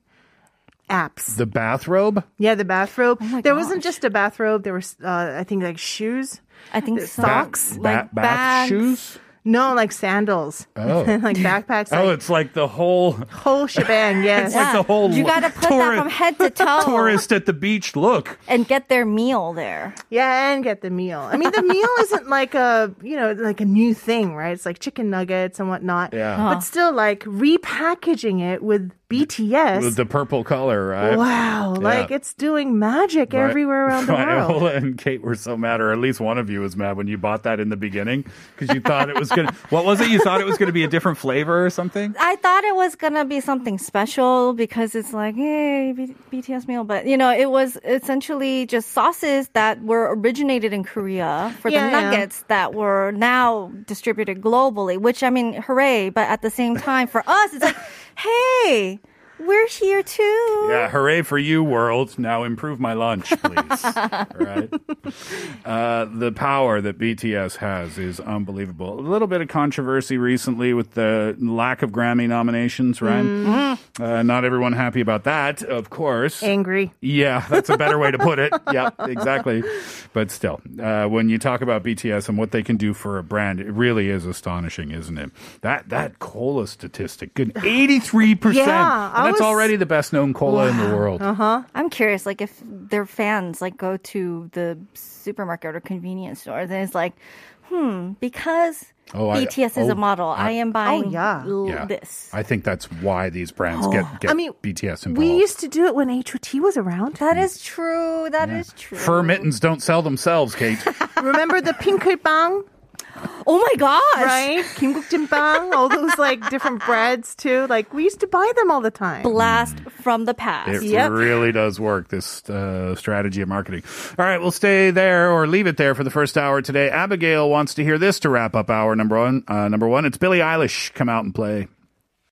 apps. 0.89 1.37
the 1.37 1.47
bathrobe 1.47 2.23
yeah, 2.39 2.55
the 2.55 2.65
bathrobe. 2.65 3.21
my 3.21 3.41
there 3.43 3.55
wasn't 3.57 3.83
just 3.83 4.05
a 4.05 4.11
bathrobe. 4.11 4.63
There 4.63 4.75
was, 4.75 4.95
uh, 5.03 5.35
I 5.41 5.45
think, 5.45 5.63
like 5.65 5.79
shoes. 5.79 6.41
I 6.73 6.81
think 6.81 7.01
The 7.01 7.07
so. 7.07 7.23
socks? 7.23 7.77
Ba- 7.77 7.83
like 7.83 8.15
bath 8.15 8.25
bags. 8.25 8.69
shoes? 8.71 9.19
No, 9.49 9.75
like 9.75 9.93
sandals. 9.93 10.67
Oh. 10.75 11.03
like 11.23 11.37
backpacks. 11.37 11.89
Oh, 11.93 12.07
Like 12.07 12.15
it's 12.19 12.29
like 12.29 12.53
the 12.53 12.67
whole 12.67 13.13
whole 13.31 13.69
shebang. 13.69 14.25
Yes. 14.25 14.55
like 14.55 14.73
the 14.73 14.83
whole 14.83 15.11
You 15.13 15.25
gotta 15.25 15.51
put 15.51 15.69
tour- 15.69 15.79
that 15.95 15.99
from 15.99 16.11
head 16.11 16.37
to 16.41 16.51
toe 16.51 16.83
tourist 16.85 17.33
at 17.33 17.47
the 17.47 17.53
beach 17.53 17.95
look. 17.95 18.39
and 18.49 18.67
get 18.67 18.89
their 18.89 19.07
meal 19.07 19.53
there. 19.53 19.95
Yeah, 20.11 20.51
and 20.53 20.65
get 20.65 20.81
the 20.83 20.91
meal. 20.91 21.21
I 21.21 21.37
mean, 21.37 21.53
the 21.53 21.63
meal 21.63 21.89
isn't 22.01 22.29
like 22.29 22.55
a 22.57 22.93
you 23.03 23.15
know 23.17 23.33
like 23.39 23.61
a 23.61 23.65
new 23.65 23.95
thing, 23.95 24.35
right? 24.35 24.51
It's 24.51 24.67
like 24.67 24.81
chicken 24.81 25.11
nuggets 25.11 25.61
and 25.61 25.69
whatnot. 25.69 26.13
Yeah. 26.13 26.37
But 26.37 26.61
still, 26.61 26.93
like 26.93 27.21
repackaging 27.25 28.41
it 28.41 28.63
with 28.65 28.91
BTS. 29.09 29.95
The 29.95 30.05
purple 30.07 30.43
color, 30.45 30.89
right? 30.89 31.17
wow, 31.17 31.75
like 31.79 32.11
it's 32.11 32.35
doing 32.35 32.79
magic 32.79 33.33
Right. 33.33 33.49
everywhere 33.51 33.87
around 33.87 34.07
the 34.07 34.15
world. 34.15 34.27
Viola 34.61 34.73
and 34.75 34.99
Kate 34.99 35.23
were 35.23 35.35
so 35.37 35.57
mad, 35.57 35.81
or 35.81 35.93
at 35.93 35.99
least 35.99 36.21
one 36.21 36.39
of 36.39 36.51
you 36.51 36.61
was 36.61 36.77
mad 36.77 36.97
when 36.97 37.07
you 37.07 37.17
bought 37.17 37.45
that 37.45 37.61
in 37.61 37.69
the 37.69 37.77
beginning 37.77 38.25
because 38.57 38.75
you 38.75 38.81
thought 38.81 39.09
it 39.09 39.17
was 39.19 39.29
gonna. 39.31 39.53
What 39.71 39.85
was 39.85 40.01
it? 40.01 40.09
You 40.11 40.19
thought 40.21 40.41
it 40.41 40.47
was 40.47 40.59
gonna 40.59 40.73
be 40.73 40.85
a 40.85 40.89
different 40.89 41.19
flavor 41.19 41.65
or 41.65 41.71
something? 41.71 42.15
I 42.19 42.37
thought 42.37 42.65
it 42.65 42.75
was 42.75 42.95
gonna 42.97 43.25
be 43.25 43.41
something 43.41 43.79
special 43.79 44.53
because 44.55 44.95
it's 44.95 45.13
like, 45.13 45.35
hey, 45.37 45.93
B- 45.93 46.15
BTS 46.33 46.67
meal, 46.69 46.85
but 46.85 47.07
you 47.07 47.17
know, 47.17 47.31
it 47.33 47.51
was 47.51 47.79
essentially 47.85 48.67
just 48.67 48.91
sauces 48.93 49.49
that 49.55 49.83
were 49.83 50.15
originated 50.15 50.73
in 50.73 50.83
Korea 50.85 51.55
for 51.61 51.69
Yeah, 51.69 51.87
the 51.87 51.91
yeah. 51.93 52.01
nuggets 52.11 52.45
that 52.49 52.75
were 52.75 53.13
now 53.13 53.71
distributed 53.87 54.41
globally. 54.41 54.99
Which 54.99 55.23
I 55.23 55.31
mean, 55.31 55.55
hooray! 55.63 56.11
But 56.11 56.29
at 56.29 56.43
the 56.43 56.51
same 56.51 56.77
time, 56.77 57.07
for 57.09 57.23
us, 57.27 57.55
it's 57.55 57.65
like, 57.65 57.77
hey, 58.17 58.99
we're 59.39 59.69
here 59.69 60.03
too. 60.03 60.67
Yeah, 60.71 60.89
hooray 60.89 61.23
for 61.23 61.39
you, 61.39 61.63
world! 61.63 62.19
Now 62.19 62.45
improve 62.45 62.81
my 62.81 62.93
lunch, 62.95 63.29
please. 63.29 63.85
right? 64.35 64.71
Uh, 65.65 66.07
the 66.07 66.33
power 66.35 66.81
that 66.81 66.99
BTS 66.99 67.57
has 67.57 67.99
is 67.99 68.21
unbelievable. 68.21 68.99
A 68.99 69.01
little 69.01 69.29
bit 69.29 69.41
of 69.41 69.49
controversy 69.49 70.19
recently 70.19 70.73
with 70.73 70.93
the 70.95 71.37
lack 71.39 71.83
of 71.83 71.91
Grammy 71.91 72.29
nominations, 72.29 73.03
right? 73.03 73.25
Mm-hmm. 73.25 74.03
Uh, 74.03 74.23
not 74.23 74.45
everyone 74.45 74.73
happy 74.73 75.01
about 75.01 75.25
that, 75.25 75.63
of 75.63 75.91
course. 75.91 76.43
Angry. 76.43 76.93
Yeah, 77.01 77.47
that's 77.49 77.69
a 77.69 77.77
better 77.77 77.99
way 77.99 78.11
to 78.11 78.19
put 78.19 78.39
it. 78.39 78.53
Yeah, 78.73 78.91
exactly. 78.99 79.63
But 80.13 80.31
still, 80.31 80.61
uh, 80.83 81.07
when 81.07 81.29
you 81.29 81.39
talk 81.39 81.61
about 81.61 81.85
BTS 81.85 82.29
and 82.29 82.37
what 82.37 82.51
they 82.51 82.63
can 82.63 82.77
do 82.77 82.93
for 82.93 83.17
a 83.17 83.23
brand, 83.23 83.61
it 83.61 83.71
really 83.71 84.11
is 84.11 84.27
astonishing, 84.27 84.91
isn't 84.91 85.17
it? 85.17 85.31
That 85.61 85.89
that 85.91 86.19
cola 86.19 86.67
statistic, 86.67 87.33
good 87.35 87.53
eighty 87.65 88.01
three 88.01 88.35
percent. 88.35 88.67
Yeah, 88.67 89.13
I 89.27 89.31
That's 89.31 89.41
was- 89.41 89.47
already 89.47 89.77
the 89.77 89.87
best 89.87 90.13
known 90.13 90.33
cola 90.35 90.69
in 90.69 90.77
the 90.77 90.95
world. 90.97 91.21
Uh 91.23 91.35
huh. 91.35 91.63
I'm 91.75 91.91
curious, 91.91 92.27
like 92.27 92.41
if 92.41 92.63
their 92.65 93.07
fans 93.07 93.61
like 93.61 93.77
go 93.77 93.97
to 93.99 94.49
the 94.53 94.79
supermarket 94.95 95.75
or 95.77 95.81
convenience 95.81 96.41
store, 96.43 96.67
then 96.67 96.83
it's 96.83 96.95
like, 96.95 97.15
hmm, 97.65 98.13
because 98.21 98.93
Oh, 99.15 99.31
I- 99.31 99.45
BTS 99.45 99.79
is 99.79 99.89
oh, 99.89 99.93
a 99.93 99.95
model, 99.95 100.29
I, 100.29 100.49
I- 100.49 100.51
am 100.53 100.73
buying 100.73 101.11
yeah. 101.11 101.45
l- 101.47 101.69
Yeah, 101.69 101.85
this. 101.87 102.29
I 102.33 102.43
think 102.43 102.65
that's 102.65 102.91
why 102.91 103.31
these 103.31 103.53
brands 103.53 103.87
get 103.87 104.05
get 104.21 104.31
I 104.31 104.35
mean, 104.35 104.53
BTS 104.63 105.07
involved. 105.07 105.19
We 105.19 105.39
used 105.39 105.61
to 105.61 105.69
do 105.69 105.87
it 105.87 105.95
when 105.95 106.09
HOT 106.09 106.55
was 106.55 106.77
around. 106.77 107.15
That 107.17 107.39
is 107.39 107.63
true. 107.63 108.29
That 108.31 108.51
is 108.51 108.73
true. 108.77 108.99
Fur 108.99 109.23
mittens 109.23 109.61
don't 109.61 109.81
sell 109.81 110.03
themselves, 110.03 110.55
Kate. 110.57 110.79
Remember 111.23 111.61
the 111.61 111.73
pinkelbang, 111.75 112.65
Oh 113.49 113.59
my 113.59 113.75
gosh! 113.79 114.03
right? 114.25 114.65
Kimgukjimbang, 114.75 115.73
all 115.73 115.89
those 115.89 116.19
like 116.19 116.51
different 116.51 116.85
breads 116.85 117.37
too. 117.37 117.69
Like 117.69 117.95
we 117.95 118.03
used 118.03 118.19
to 118.21 118.27
buy 118.27 118.51
them 118.57 118.73
all 118.73 118.81
the 118.81 118.91
time. 118.91 119.23
Blast 119.23 119.79
from 120.03 120.25
the 120.25 120.35
past. 120.35 120.83
It 120.83 120.83
Yep. 120.83 121.13
really 121.13 121.53
does 121.53 121.79
work, 121.79 122.09
this 122.09 122.49
uh, 122.51 122.97
strategy 122.97 123.43
of 123.43 123.49
marketing. 123.49 123.85
All 124.19 124.25
right, 124.25 124.39
we'll 124.41 124.51
stay 124.51 124.91
there 124.91 125.31
or 125.31 125.47
leave 125.47 125.69
it 125.69 125.77
there 125.77 125.95
for 125.95 126.03
the 126.03 126.11
first 126.11 126.37
hour 126.37 126.61
today. 126.61 126.91
Abigail 126.91 127.49
wants 127.49 127.75
to 127.75 127.85
hear 127.85 127.99
this 127.99 128.19
to 128.21 128.31
wrap 128.31 128.57
up 128.57 128.69
hour 128.69 128.97
number 128.97 129.17
one. 129.17 129.45
Uh, 129.47 129.69
number 129.69 129.87
one, 129.87 130.07
it's 130.07 130.19
Billie 130.19 130.41
Eilish. 130.41 130.93
Come 130.95 131.09
out 131.09 131.25
and 131.25 131.33
play. 131.33 131.69